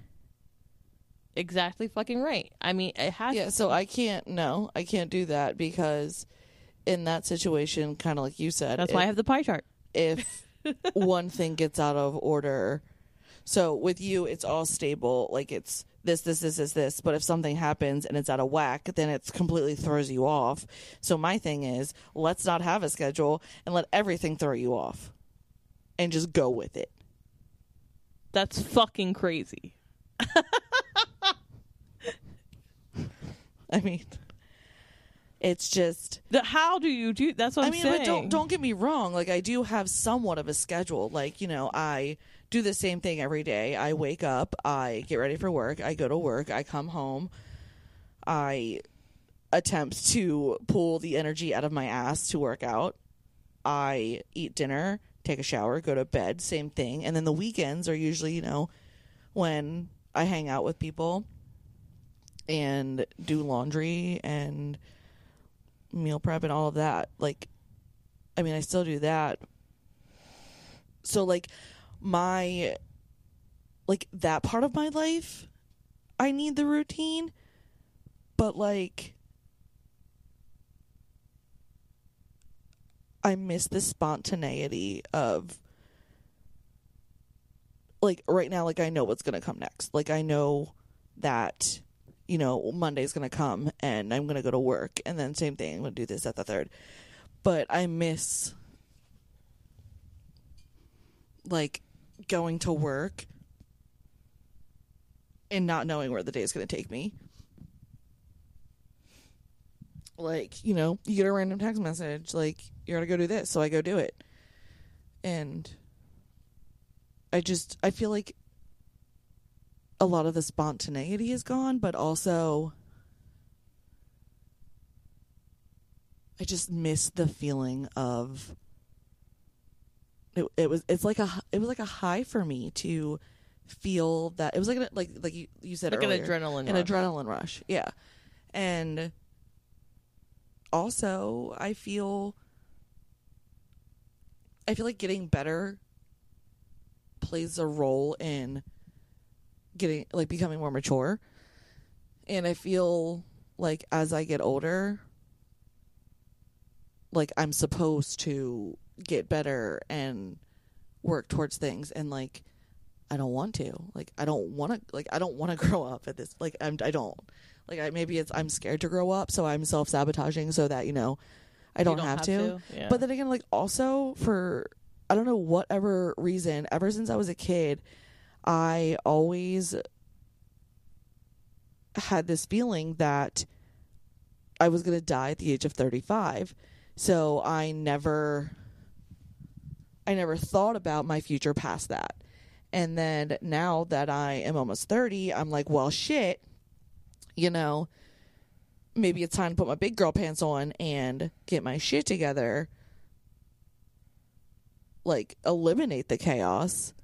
exactly 1.37 1.89
fucking 1.89 2.21
right. 2.21 2.53
I 2.61 2.73
mean, 2.73 2.93
it 2.97 3.13
has 3.15 3.35
Yeah, 3.37 3.45
to 3.47 3.51
so. 3.51 3.71
I 3.71 3.85
can't 3.85 4.27
no, 4.27 4.71
I 4.75 4.85
can't 4.85 5.11
do 5.11 5.25
that 5.27 5.57
because 5.57 6.27
in 6.87 7.05
that 7.05 7.27
situation, 7.27 7.97
kind 7.97 8.19
of 8.19 8.25
like 8.25 8.41
you 8.41 8.51
said, 8.51 8.79
That's 8.79 8.93
why 8.93 9.03
I 9.03 9.07
have 9.07 9.17
the 9.17 9.25
pie 9.25 9.43
chart. 9.43 9.65
if 9.95 10.47
one 10.95 11.29
thing 11.31 11.55
gets 11.55 11.79
out 11.79 11.97
of 11.97 12.17
order. 12.17 12.83
So 13.45 13.75
with 13.75 14.01
you, 14.01 14.27
it's 14.27 14.45
all 14.45 14.67
stable. 14.67 15.29
Like 15.33 15.53
it's 15.53 15.85
this, 16.05 16.23
this, 16.23 16.41
this, 16.41 16.57
this, 16.57 16.73
this. 16.73 17.01
But 17.01 17.15
if 17.15 17.23
something 17.23 17.57
happens 17.57 18.07
and 18.07 18.17
it's 18.17 18.31
out 18.31 18.41
of 18.41 18.51
whack, 18.51 18.91
then 18.95 19.09
it 19.09 19.31
completely 19.33 19.75
throws 19.75 20.11
you 20.11 20.27
off. 20.27 20.67
So 21.01 21.19
my 21.19 21.39
thing 21.39 21.65
is, 21.65 21.93
let's 22.15 22.45
not 22.45 22.63
have 22.63 22.83
a 22.83 22.89
schedule 22.89 23.43
and 23.67 23.75
let 23.75 23.87
everything 23.93 24.37
throw 24.37 24.53
you 24.55 24.75
off, 24.75 25.13
and 25.99 26.13
just 26.13 26.33
go 26.33 26.49
with 26.49 26.77
it. 26.77 26.91
That's 28.33 28.61
fucking 28.63 29.15
crazy. 29.15 29.75
I 33.71 33.81
mean, 33.81 34.05
it's 35.41 35.69
just. 35.69 36.21
The- 36.31 36.43
How 36.43 36.79
do 36.79 36.89
you 36.89 37.13
do? 37.13 37.33
That's 37.33 37.57
what 37.57 37.65
I 37.65 37.67
I'm 37.67 37.73
mean, 37.73 37.83
saying. 37.83 37.99
but 37.99 38.05
don't 38.07 38.29
don't 38.29 38.49
get 38.49 38.61
me 38.61 38.73
wrong. 38.73 39.13
Like 39.13 39.29
I 39.29 39.41
do 39.41 39.63
have 39.63 39.91
somewhat 39.91 40.39
of 40.39 40.49
a 40.49 40.55
schedule. 40.55 41.09
Like 41.11 41.41
you 41.41 41.49
know, 41.49 41.71
I 41.75 42.17
do 42.51 42.63
the 42.63 42.75
same 42.75 43.01
thing 43.01 43.21
every 43.21 43.43
day. 43.43 43.77
I 43.77 43.93
wake 43.93 44.23
up, 44.23 44.55
I 44.65 45.05
get 45.07 45.17
ready 45.17 45.37
for 45.37 45.51
work, 45.51 45.81
I 45.81 45.95
go 45.95 46.09
to 46.09 46.17
work, 46.17 46.51
I 46.51 46.63
come 46.63 46.89
home, 46.89 47.31
I 48.27 48.81
attempt 49.53 50.09
to 50.09 50.59
pull 50.67 50.99
the 50.99 51.17
energy 51.17 51.55
out 51.55 51.65
of 51.65 51.73
my 51.73 51.87
ass 51.87 52.29
to 52.29 52.39
work 52.39 52.63
out. 52.63 52.97
I 53.65 54.23
eat 54.35 54.55
dinner, 54.55 55.01
take 55.25 55.39
a 55.39 55.43
shower, 55.43 55.81
go 55.81 55.95
to 55.95 56.05
bed, 56.05 56.41
same 56.41 56.71
thing. 56.71 57.05
And 57.05 57.15
then 57.15 57.25
the 57.25 57.33
weekends 57.33 57.89
are 57.89 57.95
usually, 57.95 58.33
you 58.33 58.43
know, 58.43 58.71
when 59.33 59.89
I 60.15 60.25
hang 60.25 60.49
out 60.49 60.65
with 60.65 60.79
people 60.79 61.25
and 62.49 63.05
do 63.23 63.43
laundry 63.43 64.21
and 64.25 64.79
meal 65.93 66.21
prep 66.21 66.45
and 66.45 66.53
all 66.53 66.69
of 66.69 66.75
that. 66.75 67.11
Like 67.19 67.49
I 68.37 68.43
mean, 68.43 68.55
I 68.55 68.61
still 68.61 68.85
do 68.85 69.01
that. 69.01 69.41
So 71.03 71.25
like 71.25 71.49
my 72.01 72.77
like 73.87 74.07
that 74.13 74.43
part 74.43 74.65
of 74.65 74.75
my 74.75 74.89
life, 74.89 75.49
I 76.19 76.31
need 76.31 76.57
the 76.57 76.67
routine, 76.67 77.33
but 78.37 78.57
like 78.57 79.15
I 83.25 83.35
miss 83.37 83.67
the 83.67 83.81
spontaneity 83.81 85.03
of 85.13 85.59
like 88.01 88.23
right 88.29 88.51
now 88.51 88.65
like 88.65 88.81
I 88.81 88.91
know 88.91 89.05
what's 89.05 89.23
going 89.23 89.39
to 89.39 89.45
come 89.45 89.59
next. 89.59 89.93
Like 89.93 90.11
I 90.11 90.23
know 90.23 90.75
that 91.19 91.81
you 92.29 92.39
know 92.39 92.71
Monday's 92.73 93.13
going 93.13 93.29
to 93.29 93.37
come 93.37 93.71
and 93.81 94.13
I'm 94.15 94.27
going 94.27 94.37
to 94.37 94.43
go 94.43 94.51
to 94.51 94.59
work 94.59 95.01
and 95.05 95.19
then 95.19 95.35
same 95.35 95.57
thing 95.57 95.75
I'm 95.75 95.81
going 95.81 95.95
to 95.95 96.03
do 96.03 96.07
this 96.07 96.27
at 96.27 96.37
the 96.37 96.45
third. 96.45 96.69
But 97.43 97.67
I 97.71 97.87
miss 97.87 98.55
like 101.49 101.81
going 102.27 102.59
to 102.61 102.73
work 102.73 103.27
and 105.51 105.67
not 105.67 105.87
knowing 105.87 106.11
where 106.11 106.23
the 106.23 106.33
day 106.33 106.43
is 106.43 106.53
going 106.53 106.67
to 106.67 106.77
take 106.77 106.91
me. 106.91 107.13
Like, 110.17 110.65
you 110.65 110.75
know, 110.75 110.99
you 111.05 111.17
get 111.17 111.27
a 111.27 111.33
random 111.33 111.59
text 111.59 111.81
message, 111.81 112.35
like, 112.35 112.59
you're 112.87 112.99
going 112.99 113.09
to 113.09 113.13
go 113.13 113.17
do 113.17 113.27
this. 113.29 113.49
So 113.51 113.61
I 113.61 113.69
go 113.69 113.81
do 113.81 113.99
it. 113.99 114.23
And 115.23 115.71
I 117.33 117.41
just, 117.41 117.79
I 117.83 117.91
feel 117.91 118.11
like 118.11 118.35
a 120.01 120.07
lot 120.07 120.27
of 120.27 120.35
the 120.35 120.43
spontaneity 120.43 121.33
is 121.33 121.43
gone, 121.43 121.79
but 121.79 121.95
also 121.95 122.73
I 126.41 126.45
just 126.45 126.71
miss 126.71 127.11
the 127.11 127.27
feeling 127.27 127.89
of 127.97 128.55
it, 130.39 130.47
it 130.57 130.71
was 130.71 130.85
it's 130.89 131.05
like 131.05 131.19
a 131.19 131.29
it 131.53 131.59
was 131.59 131.69
like 131.69 131.79
a 131.79 131.85
high 131.85 132.25
for 132.25 132.45
me 132.45 132.71
to 132.73 133.19
feel 133.67 134.31
that 134.31 134.55
it 134.55 134.59
was 134.59 134.69
like 134.69 134.79
a, 134.79 134.89
like 134.93 135.11
like 135.23 135.35
you, 135.35 135.47
you 135.61 135.77
said 135.77 135.93
like 135.93 136.03
an 136.03 136.11
adrenaline. 136.11 136.69
an 136.69 136.75
rush. 136.75 136.85
adrenaline 136.85 137.27
rush 137.27 137.63
yeah 137.69 137.89
and 138.55 139.13
also 140.73 141.55
i 141.59 141.73
feel 141.73 142.35
i 144.67 144.75
feel 144.75 144.87
like 144.87 144.99
getting 144.99 145.27
better 145.27 145.79
plays 147.21 147.59
a 147.59 147.67
role 147.67 148.17
in 148.21 148.63
getting 149.77 150.07
like 150.13 150.29
becoming 150.29 150.59
more 150.59 150.71
mature 150.71 151.21
and 152.27 152.47
i 152.47 152.55
feel 152.55 153.23
like 153.59 153.85
as 153.93 154.13
i 154.13 154.25
get 154.25 154.41
older 154.41 154.99
like 157.13 157.33
i'm 157.37 157.53
supposed 157.53 158.21
to 158.21 158.77
get 159.05 159.29
better 159.29 159.81
and 159.89 160.37
work 161.03 161.29
towards 161.29 161.57
things 161.57 161.91
and 161.91 162.11
like 162.11 162.43
I 163.11 163.17
don't 163.17 163.33
want 163.33 163.55
to. 163.55 163.73
Like 163.95 164.13
I 164.19 164.25
don't 164.25 164.51
want 164.51 164.73
to 164.73 164.81
like 164.93 165.09
I 165.13 165.19
don't 165.19 165.35
want 165.35 165.51
to 165.53 165.57
grow 165.69 165.85
up 165.85 166.07
at 166.09 166.17
this 166.17 166.35
like 166.39 166.57
I'm 166.61 166.77
I 166.83 166.91
don't. 166.91 167.19
Like 167.69 167.81
I 167.81 167.91
maybe 167.91 168.19
it's 168.19 168.33
I'm 168.35 168.49
scared 168.49 168.81
to 168.83 168.89
grow 168.89 169.11
up 169.11 169.31
so 169.31 169.47
I'm 169.47 169.65
self-sabotaging 169.65 170.53
so 170.53 170.69
that, 170.69 170.87
you 170.87 170.93
know, 170.93 171.19
I 171.77 171.81
You 171.81 171.85
don't, 171.85 171.99
have, 172.01 172.23
to. 172.23 172.61
Yeah. 172.75 172.89
But 172.89 173.01
then 173.01 173.11
again 173.11 173.29
like 173.29 173.43
also 173.53 174.15
for 174.15 174.71
I 175.09 175.15
don't 175.15 175.27
know 175.27 175.37
whatever 175.37 176.15
reason 176.17 176.67
ever 176.73 176.91
since 176.91 177.09
I 177.11 177.17
was 177.17 177.29
a 177.29 177.35
kid 177.35 177.81
I 178.45 178.97
always 179.05 179.75
had 181.97 182.27
this 182.27 182.47
feeling 182.47 182.95
that 182.95 183.45
I 184.61 184.69
was 184.69 184.83
going 184.83 184.99
to 184.99 185.05
die 185.05 185.31
at 185.31 185.39
the 185.39 185.53
age 185.53 185.65
of 185.65 185.73
35. 185.73 186.55
So 186.97 187.43
I 187.45 187.73
never 187.73 188.51
I 190.09 190.15
never 190.15 190.39
thought 190.39 190.75
about 190.75 191.05
my 191.05 191.21
future 191.21 191.53
past 191.53 191.91
that. 191.91 192.17
And 192.73 192.97
then 192.97 193.37
now 193.43 193.85
that 193.91 194.09
I 194.09 194.37
am 194.37 194.57
almost 194.57 194.89
30, 194.89 195.35
I'm 195.35 195.51
like, 195.51 195.69
well, 195.69 195.91
shit, 195.91 196.41
you 197.37 197.51
know, 197.51 197.89
maybe 198.95 199.23
it's 199.23 199.37
time 199.37 199.53
to 199.53 199.57
put 199.57 199.69
my 199.69 199.75
big 199.75 199.97
girl 199.97 200.11
pants 200.11 200.41
on 200.41 200.73
and 200.81 201.31
get 201.45 201.63
my 201.63 201.77
shit 201.77 202.07
together. 202.07 202.71
Like, 205.05 205.37
eliminate 205.45 206.09
the 206.09 206.17
chaos 206.17 206.95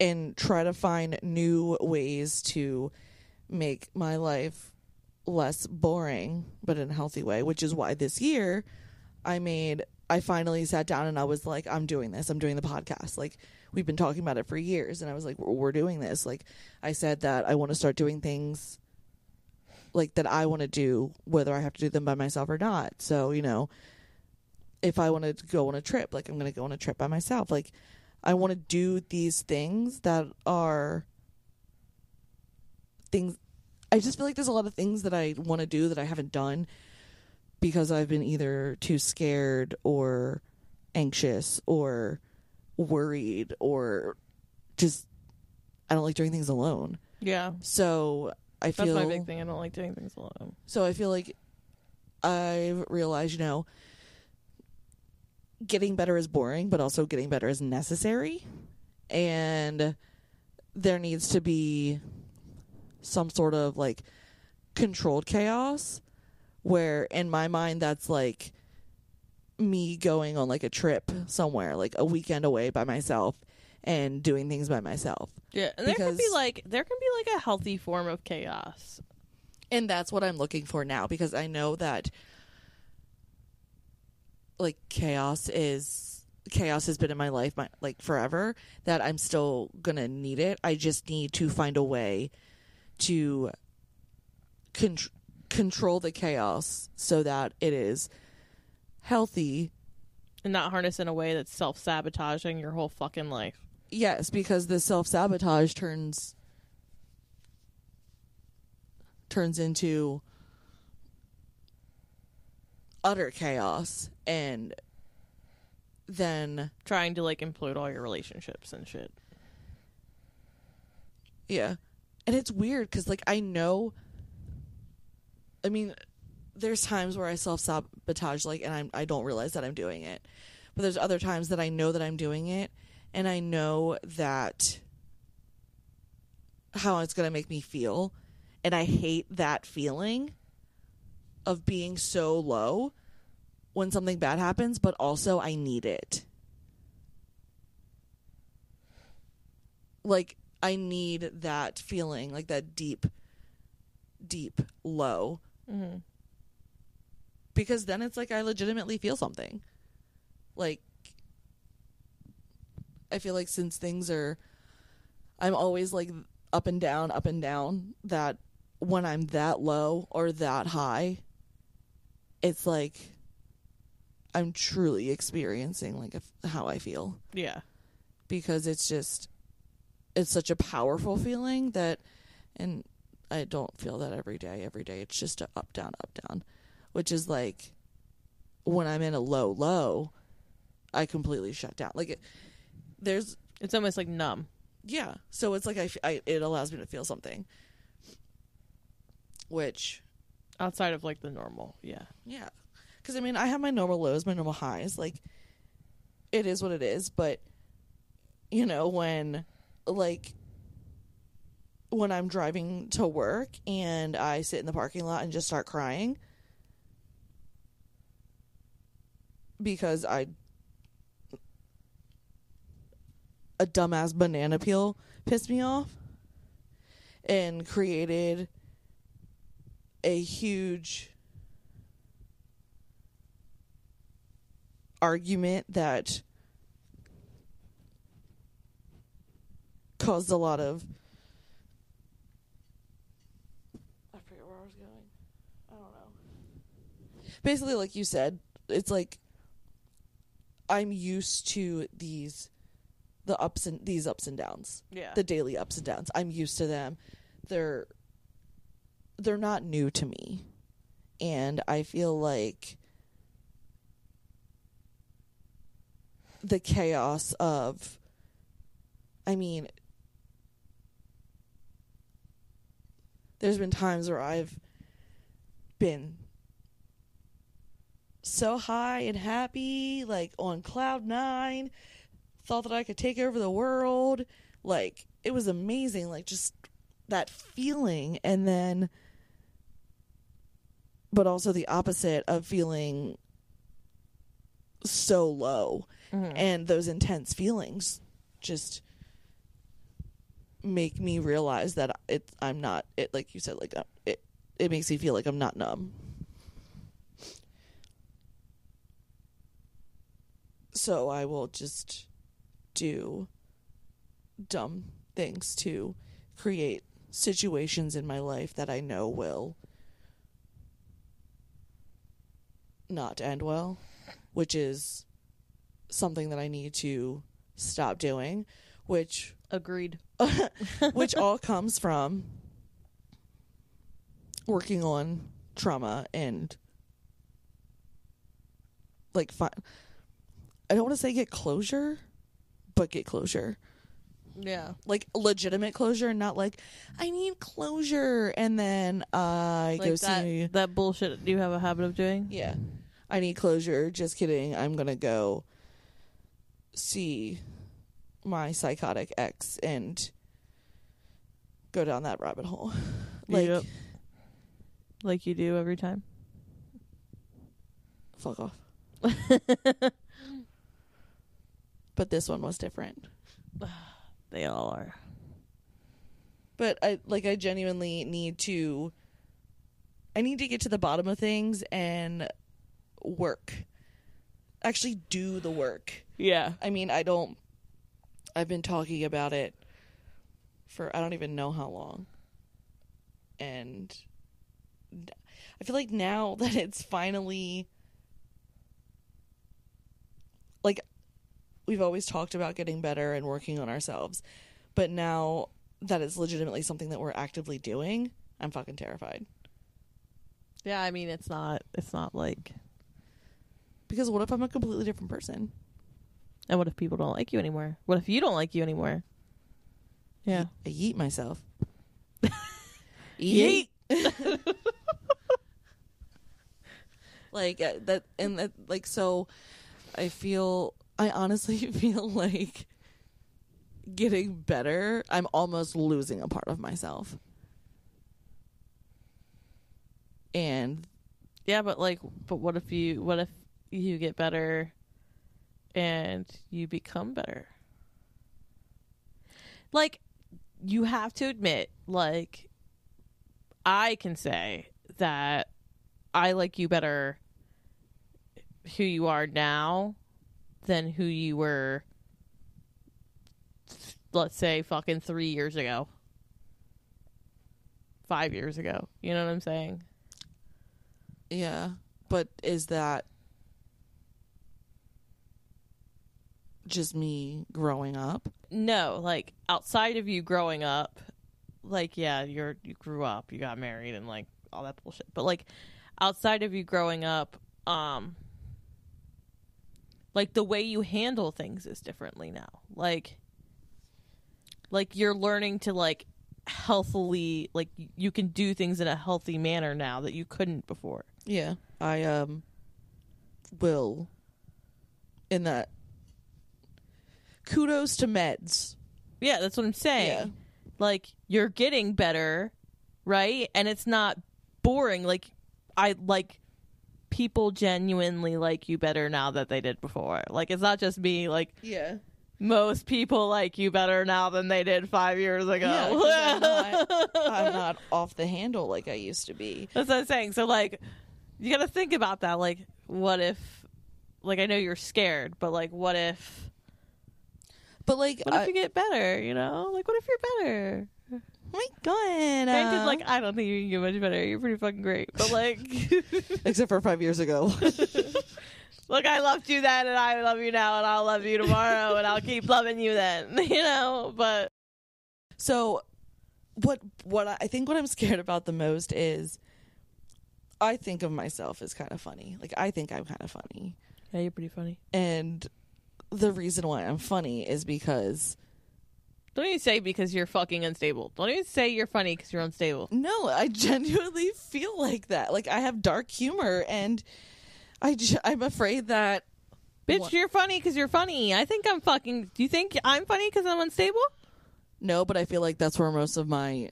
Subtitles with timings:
[0.00, 2.90] and try to find new ways to
[3.50, 4.72] make my life
[5.26, 8.64] less boring, but in a healthy way, which is why this year
[9.26, 12.30] I made I finally sat down and I was like, I'm doing this.
[12.30, 13.16] I'm doing the podcast.
[13.16, 13.36] Like
[13.72, 16.26] we've been talking about it for years, and I was like, we're, doing this.
[16.26, 16.42] Like
[16.82, 18.80] I said that I want to start doing things
[19.92, 22.58] like that I want to do, whether I have to do them by myself or
[22.58, 22.94] not.
[22.98, 23.68] So you know,
[24.82, 26.76] if I want to go on a trip, like I'm going to go on a
[26.76, 27.52] trip by myself.
[27.52, 27.70] Like
[28.24, 31.04] I want to do these things that are
[33.12, 33.38] things.
[33.92, 35.98] I just feel like there's a lot of things that I want to do that
[35.98, 36.66] I haven't done
[37.60, 40.42] because I've been either too scared or
[40.94, 42.20] anxious or
[42.76, 44.16] worried or
[44.76, 45.06] just
[45.88, 46.98] I don't like doing things alone.
[47.20, 47.52] yeah.
[47.60, 49.40] So I That's feel my big thing.
[49.40, 50.54] I don't like doing things alone.
[50.66, 51.36] so I feel like
[52.22, 53.66] I've realized, you know,
[55.66, 58.42] getting better is boring, but also getting better is necessary.
[59.08, 59.96] And
[60.74, 62.00] there needs to be
[63.02, 64.02] some sort of like
[64.74, 66.00] controlled chaos
[66.62, 68.52] where in my mind that's like
[69.58, 73.34] me going on like a trip somewhere, like a weekend away by myself
[73.84, 75.30] and doing things by myself.
[75.52, 79.00] Yeah, and there can be like there can be like a healthy form of chaos.
[79.70, 82.10] and that's what I'm looking for now because I know that
[84.58, 89.70] like chaos is chaos has been in my life my, like forever that I'm still
[89.80, 90.58] going to need it.
[90.64, 92.30] I just need to find a way
[92.98, 93.50] to
[94.74, 94.96] con-
[95.50, 98.08] control the chaos so that it is
[99.02, 99.72] healthy
[100.44, 103.60] and not harness in a way that's self sabotaging your whole fucking life.
[103.90, 106.34] Yes, because the self sabotage turns
[109.28, 110.22] turns into
[113.04, 114.74] utter chaos and
[116.08, 119.12] then Trying to like implode all your relationships and shit.
[121.48, 121.76] yeah.
[122.26, 123.92] And it's weird cuz like I know
[125.64, 125.94] I mean
[126.56, 130.02] there's times where I self sabotage like and I'm I don't realize that I'm doing
[130.02, 130.26] it.
[130.74, 132.70] But there's other times that I know that I'm doing it
[133.12, 134.78] and I know that
[136.74, 138.12] how it's going to make me feel
[138.62, 140.32] and I hate that feeling
[141.44, 142.92] of being so low
[143.72, 146.24] when something bad happens but also I need it.
[150.04, 153.06] Like I need that feeling, like that deep
[154.26, 155.98] deep low Mm-hmm.
[157.54, 159.60] because then it's like I legitimately feel something.
[160.56, 160.80] Like
[163.12, 164.38] I feel like since things are
[165.38, 166.10] I'm always like
[166.52, 168.36] up and down, up and down that
[168.78, 171.18] when I'm that low or that high
[172.42, 172.94] it's like
[174.34, 177.60] I'm truly experiencing like a, how I feel Yeah.
[178.28, 179.28] because it's just
[180.16, 182.00] it's such a powerful feeling that
[182.56, 182.84] and
[183.30, 186.42] I don't feel that every day every day it's just a up down up down
[186.92, 187.72] which is like
[188.64, 190.10] when I'm in a low low
[190.92, 192.20] I completely shut down like it,
[193.00, 194.48] there's It's almost like numb.
[194.84, 197.46] yeah so it's like I, I- it allows me to feel something
[199.48, 200.02] which
[200.58, 201.76] Outside of like the normal.
[201.82, 202.02] Yeah.
[202.26, 202.48] yeah
[203.00, 205.14] because I mean I have my normal lows my normal highs like
[206.32, 207.40] it is what it is but
[208.50, 209.44] you know when
[209.86, 210.34] like
[211.90, 215.66] when I'm driving to work and I sit in the parking lot and just start
[215.66, 216.18] crying
[219.62, 220.26] because I
[223.58, 225.90] a dumbass banana peel pissed me off
[227.26, 228.48] and created
[230.02, 231.10] a huge
[235.02, 236.22] argument that
[239.98, 240.82] caused a lot of
[244.14, 245.04] I forget where I was going.
[245.68, 247.29] I don't know.
[247.42, 249.18] Basically like you said, it's like
[250.68, 252.48] I'm used to these
[253.26, 254.82] the ups and these ups and downs.
[254.90, 255.12] Yeah.
[255.14, 256.10] The daily ups and downs.
[256.14, 256.96] I'm used to them.
[257.48, 257.86] They're
[259.18, 260.44] they're not new to me.
[261.20, 262.76] And I feel like
[266.42, 267.98] the chaos of
[269.26, 269.68] I mean
[273.40, 274.58] there's been times where I've
[275.78, 276.16] been
[278.30, 281.70] so high and happy, like on cloud nine,
[282.46, 284.22] thought that I could take over the world.
[284.62, 286.54] Like it was amazing, like just
[287.08, 288.88] that feeling and then
[291.12, 293.18] but also the opposite of feeling
[294.84, 296.32] so low Mhm.
[296.36, 298.00] and those intense feelings
[298.40, 298.80] just
[300.62, 304.22] make me realize that it I'm not it like you said like uh, it
[304.58, 305.92] it makes me feel like I'm not numb.
[310.72, 312.06] So I will just
[312.74, 313.28] do
[314.48, 315.94] dumb things to
[316.36, 319.56] create situations in my life that I know will
[322.88, 323.78] not end well,
[324.32, 325.04] which is
[325.88, 327.22] something that I need to
[327.56, 328.46] stop doing,
[328.86, 329.98] which Agreed.
[330.92, 332.24] which all comes from
[334.46, 336.56] working on trauma and
[339.14, 339.50] like fi-
[340.70, 341.98] I don't want to say get closure,
[342.76, 343.58] but get closure.
[344.38, 344.74] Yeah.
[344.86, 346.60] Like legitimate closure, and not like
[346.98, 351.58] I need closure and then I go Like that, see that bullshit you have a
[351.58, 352.28] habit of doing.
[352.30, 352.54] Yeah.
[353.10, 353.90] I need closure.
[353.90, 354.54] Just kidding.
[354.54, 355.42] I'm going to go
[356.74, 357.40] see
[358.24, 360.10] my psychotic ex and
[361.72, 362.72] go down that rabbit hole.
[363.28, 363.62] Like, Yep.
[365.04, 366.02] Like you do every time.
[368.18, 368.54] fuck off.
[372.00, 373.04] but this one was different.
[374.30, 374.94] They all are.
[376.56, 378.92] But I like I genuinely need to
[380.14, 382.28] I need to get to the bottom of things and
[383.02, 383.52] work.
[384.62, 386.04] Actually do the work.
[386.16, 386.52] Yeah.
[386.62, 387.36] I mean, I don't.
[388.36, 389.52] I've been talking about it
[390.68, 392.06] for I don't even know how long.
[393.40, 393.94] And
[395.60, 397.66] I feel like now that it's finally
[401.66, 404.22] we've always talked about getting better and working on ourselves.
[404.74, 405.48] But now
[405.82, 409.26] that it's legitimately something that we're actively doing, I'm fucking terrified.
[410.64, 412.52] Yeah, I mean it's not it's not like
[413.88, 415.52] Because what if I'm a completely different person?
[416.48, 417.78] and what if people don't like you anymore?
[417.86, 419.04] What if you don't like you anymore?
[420.24, 420.46] Yeah.
[420.66, 421.40] I yeet myself.
[423.20, 423.68] Yeet.
[427.32, 429.28] like uh, that and that like so
[429.96, 432.66] I feel I honestly feel like
[433.96, 437.16] getting better, I'm almost losing a part of myself.
[440.34, 440.86] And
[441.46, 443.30] Yeah, but like but what if you what if
[443.70, 444.74] you get better
[445.74, 447.48] and you become better?
[449.72, 450.00] Like
[450.62, 452.50] you have to admit like
[453.64, 455.48] I can say that
[456.12, 457.16] I like you better
[458.76, 459.94] who you are now
[460.70, 461.82] than who you were
[464.12, 465.88] let's say fucking 3 years ago.
[468.08, 468.88] 5 years ago.
[469.02, 469.82] You know what I'm saying?
[471.28, 471.70] yeah,
[472.08, 473.04] but is that
[476.66, 478.28] just me growing up?
[478.52, 480.98] no like outside of you growing up
[481.62, 485.24] like yeah you're you grew up you got married and like all that bullshit but
[485.24, 485.44] like
[486.00, 487.36] outside of you growing up
[487.68, 488.16] um
[490.14, 492.60] like the way you handle things is differently now.
[492.74, 493.18] Like
[494.70, 496.06] like you're learning to like
[496.46, 501.04] healthily like you can do things in a healthy manner now that you couldn't before.
[501.24, 502.42] Yeah, I um
[503.60, 504.08] will
[505.28, 505.68] in that
[507.44, 508.76] kudos to meds.
[509.20, 510.08] yeah that's what i'm saying.
[510.08, 510.24] Yeah.
[510.78, 512.52] like you're getting better
[513.04, 513.48] right?
[513.54, 514.18] And it's not
[514.62, 515.04] boring.
[515.04, 515.30] Like
[515.76, 516.39] i like
[517.10, 520.22] people genuinely like you better now that they did before.
[520.30, 521.96] Like it's not just me like Yeah.
[522.38, 525.66] most people like you better now than they did five years ago.
[526.06, 529.68] Yeah, I'm not, I'm not off the handle like I used to be.
[529.74, 530.32] that's what i'm saying.
[530.32, 530.80] So like
[531.38, 532.38] you gotta think about that.
[532.38, 533.38] Like what if
[534.22, 536.50] like i know you're scared but like what if
[537.86, 539.70] But like, what if I, you get better you know?
[539.72, 540.88] Like what if you're better
[541.52, 541.94] my God,
[542.46, 544.24] Granted, uh, like I don't think you can get much better.
[544.24, 545.60] You're pretty fucking great, but like,
[546.44, 547.52] except for five years ago.
[548.88, 551.96] look, I loved you then, and I love you now, and I'll love you tomorrow,
[551.96, 553.38] and I'll keep loving you then.
[553.50, 554.52] You know, but
[555.36, 555.82] so,
[556.54, 559.38] what what I I think what I'm scared about the most is,
[560.60, 562.36] I think of myself as kind of funny.
[562.40, 563.76] Like I think I'm kind of funny.
[564.12, 564.78] yeah, you're pretty funny.
[564.92, 565.46] And
[566.10, 568.36] the reason why I'm funny is because
[569.34, 571.12] Don't even say because you're fucking unstable.
[571.14, 572.88] Don't even say you're funny because you're unstable.
[572.90, 575.32] no, I genuinely feel like that.
[575.32, 577.02] Like I have dark humor and
[577.80, 579.24] I j- I'm afraid that
[579.88, 580.12] Bitch, What?
[580.12, 581.34] you're funny because you're funny.
[581.34, 582.30] I think I'm fucking.
[582.34, 584.00] Do you think I'm funny because I'm unstable?
[584.80, 586.70] no, but I feel like that's where most of my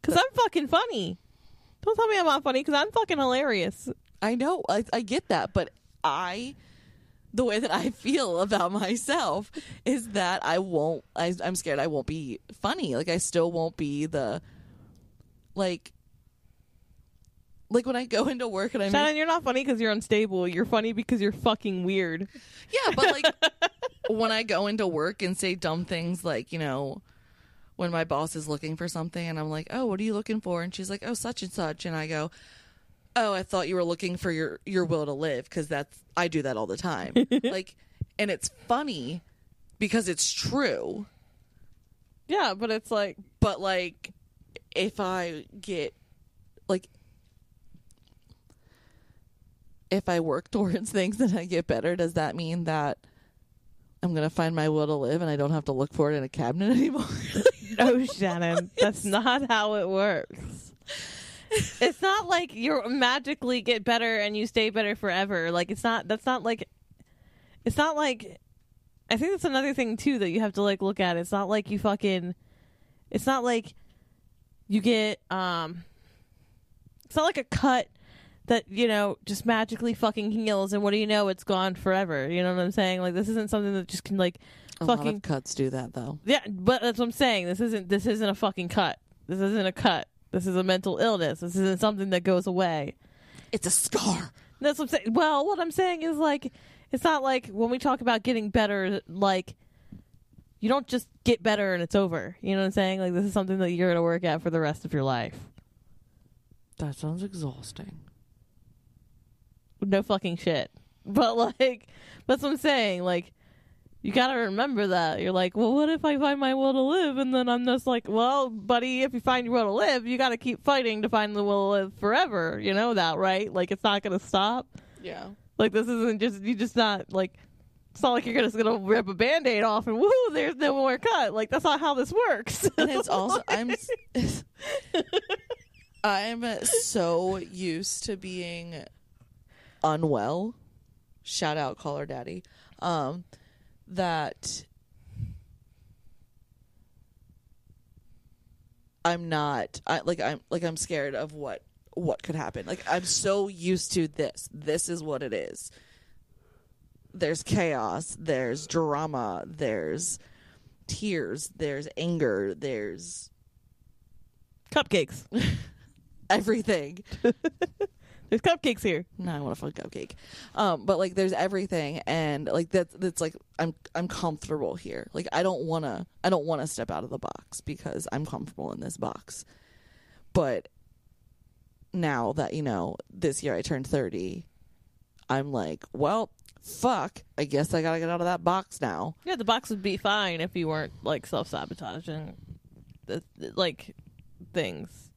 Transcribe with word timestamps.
Because 0.00 0.16
I'm 0.16 0.34
fucking 0.34 0.68
funny. 0.68 1.18
Don't 1.82 1.96
tell 1.96 2.06
me 2.08 2.18
I'm 2.18 2.24
not 2.26 2.42
funny 2.42 2.60
because 2.60 2.74
I'm 2.74 2.90
fucking 2.92 3.18
hilarious. 3.18 3.88
I 4.20 4.34
know 4.36 4.62
I, 4.68 4.84
I 4.92 5.00
get 5.02 5.28
that, 5.28 5.52
but 5.52 5.70
I 6.04 6.54
the 7.34 7.44
way 7.44 7.58
that 7.58 7.72
I 7.72 7.90
feel 7.90 8.40
about 8.40 8.72
myself 8.72 9.50
is 9.84 10.10
that 10.10 10.44
I 10.44 10.58
won't 10.58 11.04
I, 11.16 11.34
I'm 11.42 11.56
scared 11.56 11.78
I 11.78 11.86
won't 11.86 12.06
be 12.06 12.40
funny. 12.60 12.96
Like 12.96 13.08
I 13.08 13.18
still 13.18 13.50
won't 13.50 13.76
be 13.76 14.06
the 14.06 14.42
like 15.54 15.92
like 17.70 17.86
when 17.86 17.96
I 17.96 18.04
go 18.04 18.28
into 18.28 18.46
work 18.46 18.74
and 18.74 18.82
I'm 18.82 18.90
Shannon, 18.90 19.16
you're 19.16 19.26
not 19.26 19.44
funny 19.44 19.64
because 19.64 19.80
you're 19.80 19.92
unstable. 19.92 20.46
You're 20.46 20.66
funny 20.66 20.92
because 20.92 21.20
you're 21.20 21.32
fucking 21.32 21.84
weird. 21.84 22.28
Yeah, 22.70 22.92
but 22.94 23.06
like 23.06 23.34
when 24.10 24.30
I 24.30 24.42
go 24.42 24.66
into 24.66 24.86
work 24.86 25.22
and 25.22 25.36
say 25.36 25.54
dumb 25.54 25.84
things 25.84 26.22
like, 26.24 26.52
you 26.52 26.58
know, 26.58 27.00
when 27.76 27.90
my 27.90 28.04
boss 28.04 28.36
is 28.36 28.46
looking 28.46 28.76
for 28.76 28.88
something 28.88 29.26
and 29.26 29.38
I'm 29.38 29.48
like, 29.48 29.68
"Oh, 29.70 29.86
what 29.86 29.98
are 29.98 30.02
you 30.02 30.14
looking 30.14 30.40
for?" 30.40 30.62
and 30.62 30.74
she's 30.74 30.90
like, 30.90 31.02
"Oh, 31.04 31.14
such 31.14 31.42
and 31.42 31.50
such." 31.50 31.86
And 31.86 31.96
I 31.96 32.06
go, 32.06 32.30
"Oh, 33.16 33.32
I 33.32 33.42
thought 33.42 33.68
you 33.68 33.74
were 33.74 33.84
looking 33.84 34.16
for 34.16 34.30
your 34.30 34.60
your 34.66 34.84
will 34.84 35.06
to 35.06 35.12
live 35.12 35.44
because 35.44 35.68
that's 35.68 35.98
I 36.16 36.28
do 36.28 36.42
that 36.42 36.56
all 36.56 36.66
the 36.66 36.76
time." 36.76 37.14
like 37.44 37.74
and 38.18 38.30
it's 38.30 38.50
funny 38.68 39.22
because 39.78 40.08
it's 40.08 40.32
true, 40.32 41.06
Yeah, 42.28 42.54
but 42.56 42.70
it's 42.70 42.90
like 42.90 43.16
but 43.40 43.60
like 43.60 44.12
if 44.74 45.00
I 45.00 45.44
get 45.60 45.94
like 46.68 46.88
if 49.90 50.08
I 50.08 50.20
work 50.20 50.50
towards 50.52 50.90
things 50.90 51.20
and 51.20 51.36
I 51.38 51.44
get 51.44 51.66
better, 51.66 51.96
does 51.96 52.14
that 52.14 52.34
mean 52.36 52.64
that 52.64 52.98
I'm 54.02 54.14
gonna 54.14 54.30
find 54.30 54.54
my 54.54 54.68
will 54.68 54.86
to 54.86 54.94
live 54.94 55.20
and 55.22 55.30
I 55.30 55.36
don't 55.36 55.50
have 55.52 55.66
to 55.66 55.72
look 55.72 55.92
for 55.92 56.10
it 56.12 56.16
in 56.16 56.22
a 56.22 56.28
cabinet 56.28 56.70
anymore? 56.76 57.04
No, 57.78 58.04
Shannon, 58.06 58.70
that's 58.78 59.04
not 59.04 59.50
how 59.50 59.74
it 59.76 59.88
works. 59.88 60.72
It's 61.80 62.00
not 62.02 62.28
like 62.28 62.54
you 62.54 62.82
magically 62.88 63.60
get 63.60 63.84
better 63.84 64.16
and 64.18 64.36
you 64.36 64.46
stay 64.46 64.70
better 64.70 64.94
forever. 64.96 65.50
Like 65.50 65.70
it's 65.70 65.84
not. 65.84 66.08
That's 66.08 66.26
not 66.26 66.42
like. 66.42 66.68
It's 67.64 67.76
not 67.76 67.96
like. 67.96 68.38
I 69.10 69.16
think 69.16 69.32
that's 69.32 69.44
another 69.44 69.74
thing 69.74 69.96
too 69.96 70.18
that 70.20 70.30
you 70.30 70.40
have 70.40 70.54
to 70.54 70.62
like 70.62 70.80
look 70.82 71.00
at. 71.00 71.16
It's 71.16 71.32
not 71.32 71.48
like 71.48 71.70
you 71.70 71.78
fucking. 71.78 72.34
It's 73.10 73.26
not 73.26 73.44
like 73.44 73.74
you 74.68 74.80
get 74.80 75.20
um. 75.30 75.84
It's 77.04 77.16
not 77.16 77.24
like 77.24 77.36
a 77.38 77.44
cut 77.44 77.88
that 78.46 78.64
you 78.68 78.88
know 78.88 79.18
just 79.26 79.44
magically 79.46 79.94
fucking 79.94 80.30
heals 80.30 80.72
and 80.72 80.82
what 80.82 80.90
do 80.92 80.96
you 80.96 81.06
know 81.06 81.28
it's 81.28 81.44
gone 81.44 81.74
forever. 81.74 82.28
You 82.28 82.42
know 82.42 82.54
what 82.54 82.62
I'm 82.62 82.70
saying? 82.72 83.00
Like 83.02 83.14
this 83.14 83.28
isn't 83.28 83.50
something 83.50 83.74
that 83.74 83.86
just 83.88 84.04
can 84.04 84.16
like 84.16 84.38
a 84.80 84.84
lot 84.86 84.98
Fucking- 84.98 85.16
of 85.16 85.22
cuts 85.22 85.54
do 85.54 85.68
that 85.70 85.92
though. 85.92 86.18
yeah, 86.24 86.40
but 86.48 86.80
that's 86.80 86.98
what 86.98 87.04
I'm 87.04 87.12
saying. 87.12 87.46
This 87.46 87.60
isn't 87.60 87.88
this 87.88 88.06
isn't 88.06 88.28
a 88.28 88.34
fucking 88.34 88.68
cut. 88.68 88.98
This 89.28 89.40
isn't 89.40 89.66
a 89.66 89.72
cut. 89.72 90.08
This 90.32 90.46
is 90.46 90.56
a 90.56 90.62
mental 90.62 90.98
illness. 90.98 91.40
This 91.40 91.54
isn't 91.54 91.80
something 91.80 92.10
that 92.10 92.24
goes 92.24 92.46
away. 92.46 92.94
It's 93.52 93.66
a 93.66 93.70
scar. 93.70 94.32
That's 94.60 94.78
what 94.78 94.86
I'm 94.86 94.88
saying. 94.88 95.14
Well, 95.14 95.46
what 95.46 95.60
I'm 95.60 95.70
saying 95.70 96.02
is 96.02 96.16
like 96.16 96.52
it's 96.90 97.04
not 97.04 97.22
like 97.22 97.48
when 97.48 97.70
we 97.70 97.78
talk 97.78 98.00
about 98.00 98.22
getting 98.22 98.50
better 98.50 99.00
like 99.08 99.54
you 100.60 100.68
don't 100.68 100.86
just 100.86 101.08
get 101.24 101.42
better 101.42 101.74
and 101.74 101.82
it's 101.82 101.94
over. 101.94 102.36
You 102.40 102.54
know 102.54 102.60
what 102.60 102.66
I'm 102.66 102.72
saying? 102.72 103.00
Like 103.00 103.12
this 103.12 103.24
is 103.24 103.32
something 103.32 103.58
that 103.58 103.70
you're 103.70 103.88
going 103.88 103.96
to 103.96 104.02
work 104.02 104.24
at 104.24 104.42
for 104.42 104.50
the 104.50 104.60
rest 104.60 104.84
of 104.84 104.92
your 104.92 105.02
life. 105.02 105.36
That 106.78 106.96
sounds 106.96 107.22
exhausting. 107.22 108.00
No 109.80 110.02
fucking 110.02 110.36
shit. 110.36 110.70
But 111.04 111.36
like, 111.36 111.88
that's 112.28 112.44
what 112.44 112.50
I'm 112.50 112.56
saying. 112.58 113.02
Like, 113.02 113.32
you 114.02 114.12
gotta 114.12 114.38
remember 114.40 114.88
that. 114.88 115.20
You're 115.20 115.32
like, 115.32 115.56
well, 115.56 115.72
what 115.74 115.88
if 115.88 116.04
I 116.04 116.18
find 116.18 116.40
my 116.40 116.54
will 116.54 116.72
to 116.72 116.80
live? 116.80 117.18
And 117.18 117.32
then 117.32 117.48
I'm 117.48 117.64
just 117.64 117.86
like, 117.86 118.08
well, 118.08 118.50
buddy, 118.50 119.02
if 119.02 119.14
you 119.14 119.20
find 119.20 119.46
your 119.46 119.54
will 119.54 119.64
to 119.66 119.72
live, 119.72 120.06
you 120.06 120.18
gotta 120.18 120.36
keep 120.36 120.64
fighting 120.64 121.02
to 121.02 121.08
find 121.08 121.36
the 121.36 121.44
will 121.44 121.68
to 121.68 121.70
live 121.70 121.94
forever. 121.94 122.58
You 122.60 122.74
know 122.74 122.94
that, 122.94 123.16
right? 123.16 123.52
Like, 123.52 123.70
it's 123.70 123.84
not 123.84 124.02
gonna 124.02 124.18
stop. 124.18 124.66
Yeah. 125.00 125.28
Like, 125.56 125.72
this 125.72 125.86
isn't 125.86 126.20
just, 126.20 126.42
you 126.42 126.54
just 126.54 126.74
not, 126.74 127.12
like, 127.12 127.32
it's 127.92 128.02
not 128.02 128.12
like 128.12 128.26
you're 128.26 128.42
just 128.42 128.56
gonna 128.56 128.78
rip 128.78 129.06
a 129.06 129.14
band 129.14 129.46
aid 129.46 129.62
off 129.62 129.86
and 129.86 129.98
woo, 129.98 130.10
there's 130.32 130.56
no 130.56 130.74
more 130.74 130.98
cut. 130.98 131.34
Like, 131.34 131.50
that's 131.50 131.64
not 131.64 131.78
how 131.78 131.94
this 131.94 132.12
works. 132.28 132.68
And 132.78 132.90
it's 132.90 133.08
also 133.08 133.42
I'm 133.48 133.74
I'm 136.04 136.42
so 136.64 137.36
used 137.36 138.04
to 138.04 138.16
being 138.16 138.84
unwell. 139.84 140.54
Shout 141.22 141.56
out 141.56 141.78
Call 141.78 141.98
Her 141.98 142.06
Daddy. 142.06 142.42
Um 142.80 143.24
that 143.94 144.64
I'm 149.04 149.28
not 149.28 149.80
I 149.86 150.00
like 150.04 150.20
I'm 150.20 150.40
like 150.50 150.62
I'm 150.64 150.76
scared 150.76 151.14
of 151.14 151.32
what 151.32 151.62
what 151.94 152.22
could 152.22 152.34
happen. 152.34 152.66
Like 152.66 152.84
I'm 152.88 153.04
so 153.04 153.48
used 153.48 153.92
to 153.92 154.08
this. 154.08 154.48
This 154.52 154.88
is 154.88 155.02
what 155.02 155.22
it 155.22 155.32
is. 155.32 155.70
There's 157.14 157.42
chaos, 157.42 158.16
there's 158.18 158.66
drama, 158.66 159.44
there's 159.46 160.18
tears, 160.86 161.50
there's 161.56 161.88
anger, 161.96 162.54
there's 162.54 163.30
cupcakes. 164.70 165.24
everything. 166.32 166.98
There's 168.32 168.40
cupcakes 168.40 168.82
here. 168.82 169.04
No, 169.18 169.30
I 169.30 169.40
want 169.40 169.52
a 169.52 169.60
fun 169.60 169.72
cupcake. 169.72 170.12
Um, 170.54 170.86
but 170.86 170.96
like, 170.96 171.14
there's 171.14 171.34
everything, 171.34 171.98
and 172.06 172.48
like 172.48 172.70
that's 172.70 172.94
that's 172.94 173.20
like 173.20 173.36
I'm 173.58 173.74
I'm 173.94 174.08
comfortable 174.08 174.74
here. 174.74 175.10
Like 175.12 175.28
I 175.32 175.42
don't 175.42 175.64
wanna 175.64 176.06
I 176.24 176.30
don't 176.30 176.46
wanna 176.46 176.66
step 176.66 176.90
out 176.90 177.04
of 177.04 177.10
the 177.10 177.18
box 177.18 177.60
because 177.60 178.08
I'm 178.10 178.24
comfortable 178.24 178.72
in 178.72 178.80
this 178.80 178.96
box. 178.96 179.44
But 180.32 180.68
now 181.92 182.32
that 182.32 182.54
you 182.54 182.62
know 182.62 182.96
this 183.12 183.42
year 183.42 183.54
I 183.54 183.60
turned 183.60 183.86
thirty, 183.86 184.46
I'm 185.28 185.52
like, 185.52 185.84
well, 185.92 186.30
fuck. 186.62 187.22
I 187.36 187.44
guess 187.44 187.74
I 187.74 187.82
gotta 187.82 187.98
get 187.98 188.08
out 188.08 188.22
of 188.22 188.24
that 188.24 188.42
box 188.42 188.80
now. 188.80 189.14
Yeah, 189.26 189.36
the 189.36 189.44
box 189.44 189.68
would 189.68 189.82
be 189.82 189.98
fine 189.98 190.40
if 190.40 190.56
you 190.56 190.68
weren't 190.68 190.94
like 191.02 191.26
self 191.26 191.48
sabotaging, 191.48 192.34
like 193.56 193.94
things. 194.54 195.10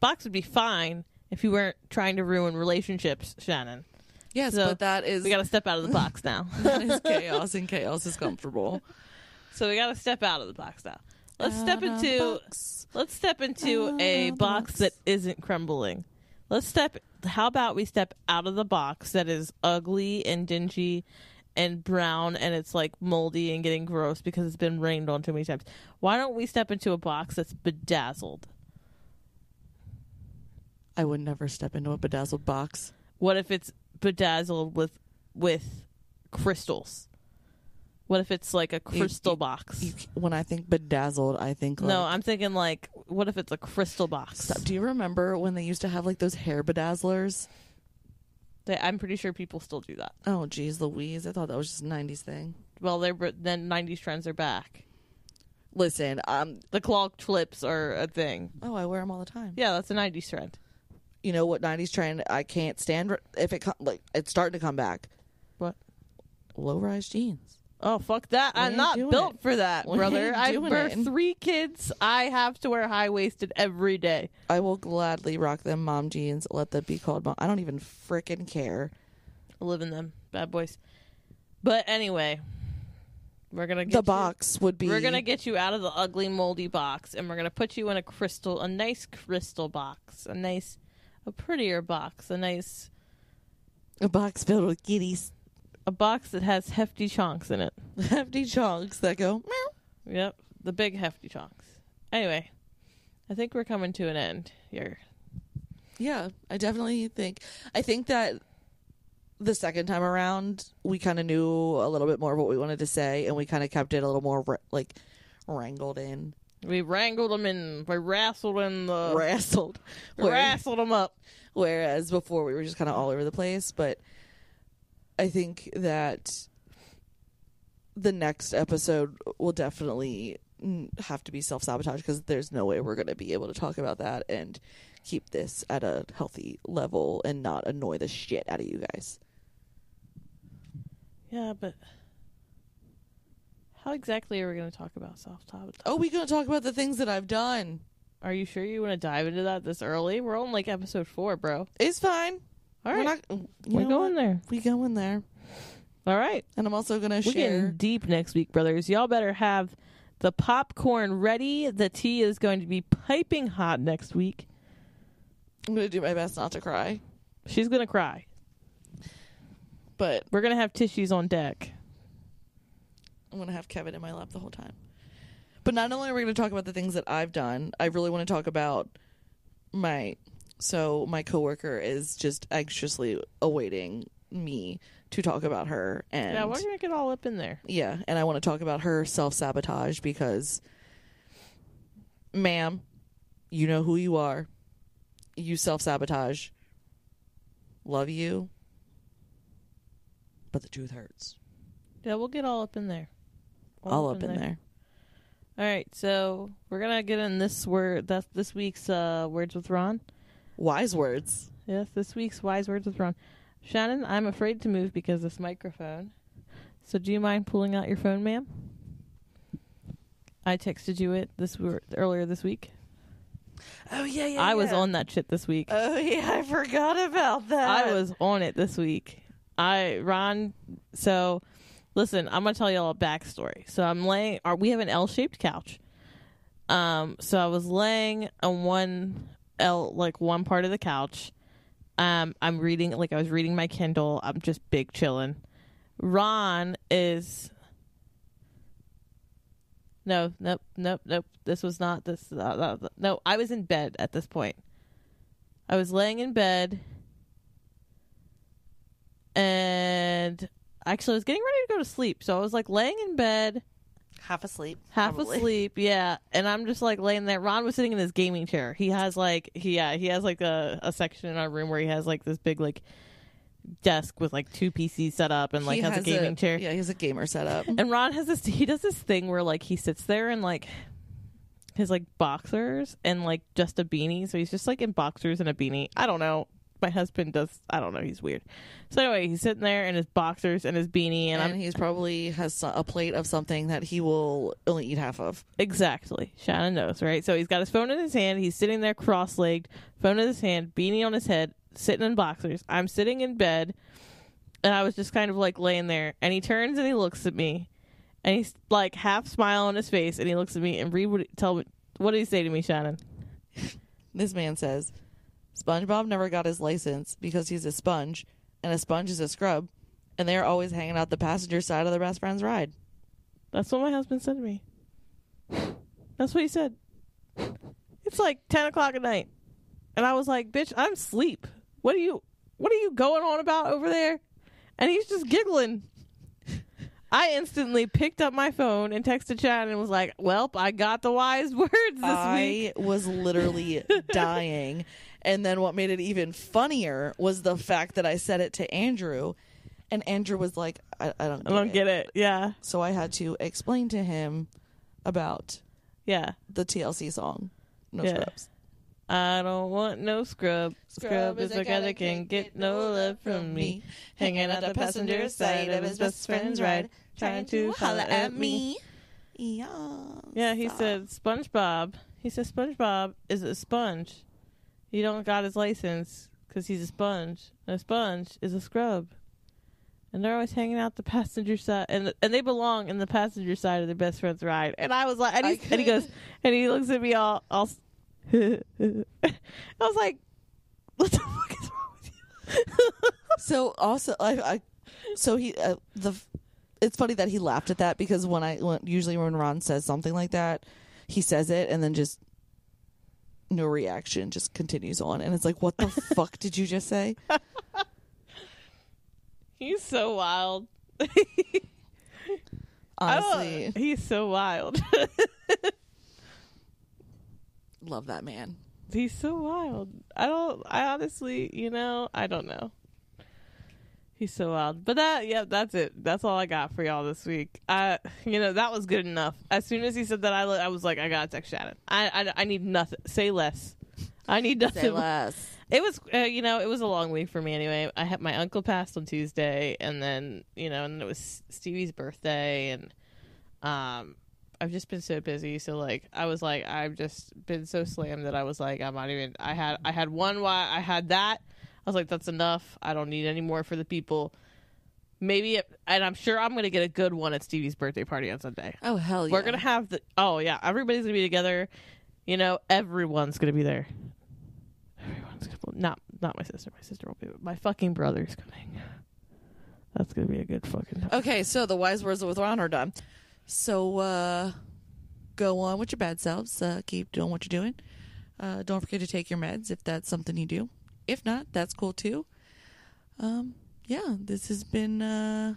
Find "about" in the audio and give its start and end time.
17.46-17.74, 133.78-133.98, 144.96-145.18, 146.46-146.62, 176.52-176.64, 178.46-178.88, 185.44-185.68, 188.60-188.80, 226.98-227.48, 333.40-333.66, 355.04-355.60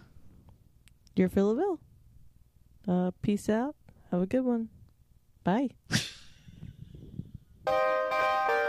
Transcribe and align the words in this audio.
You're 1.14 1.28
Philville. 1.28 1.78
Uh, 2.86 3.10
peace 3.22 3.48
out. 3.48 3.74
Have 4.10 4.22
a 4.22 4.26
good 4.26 4.44
one. 4.44 4.68
Bye. 5.42 5.70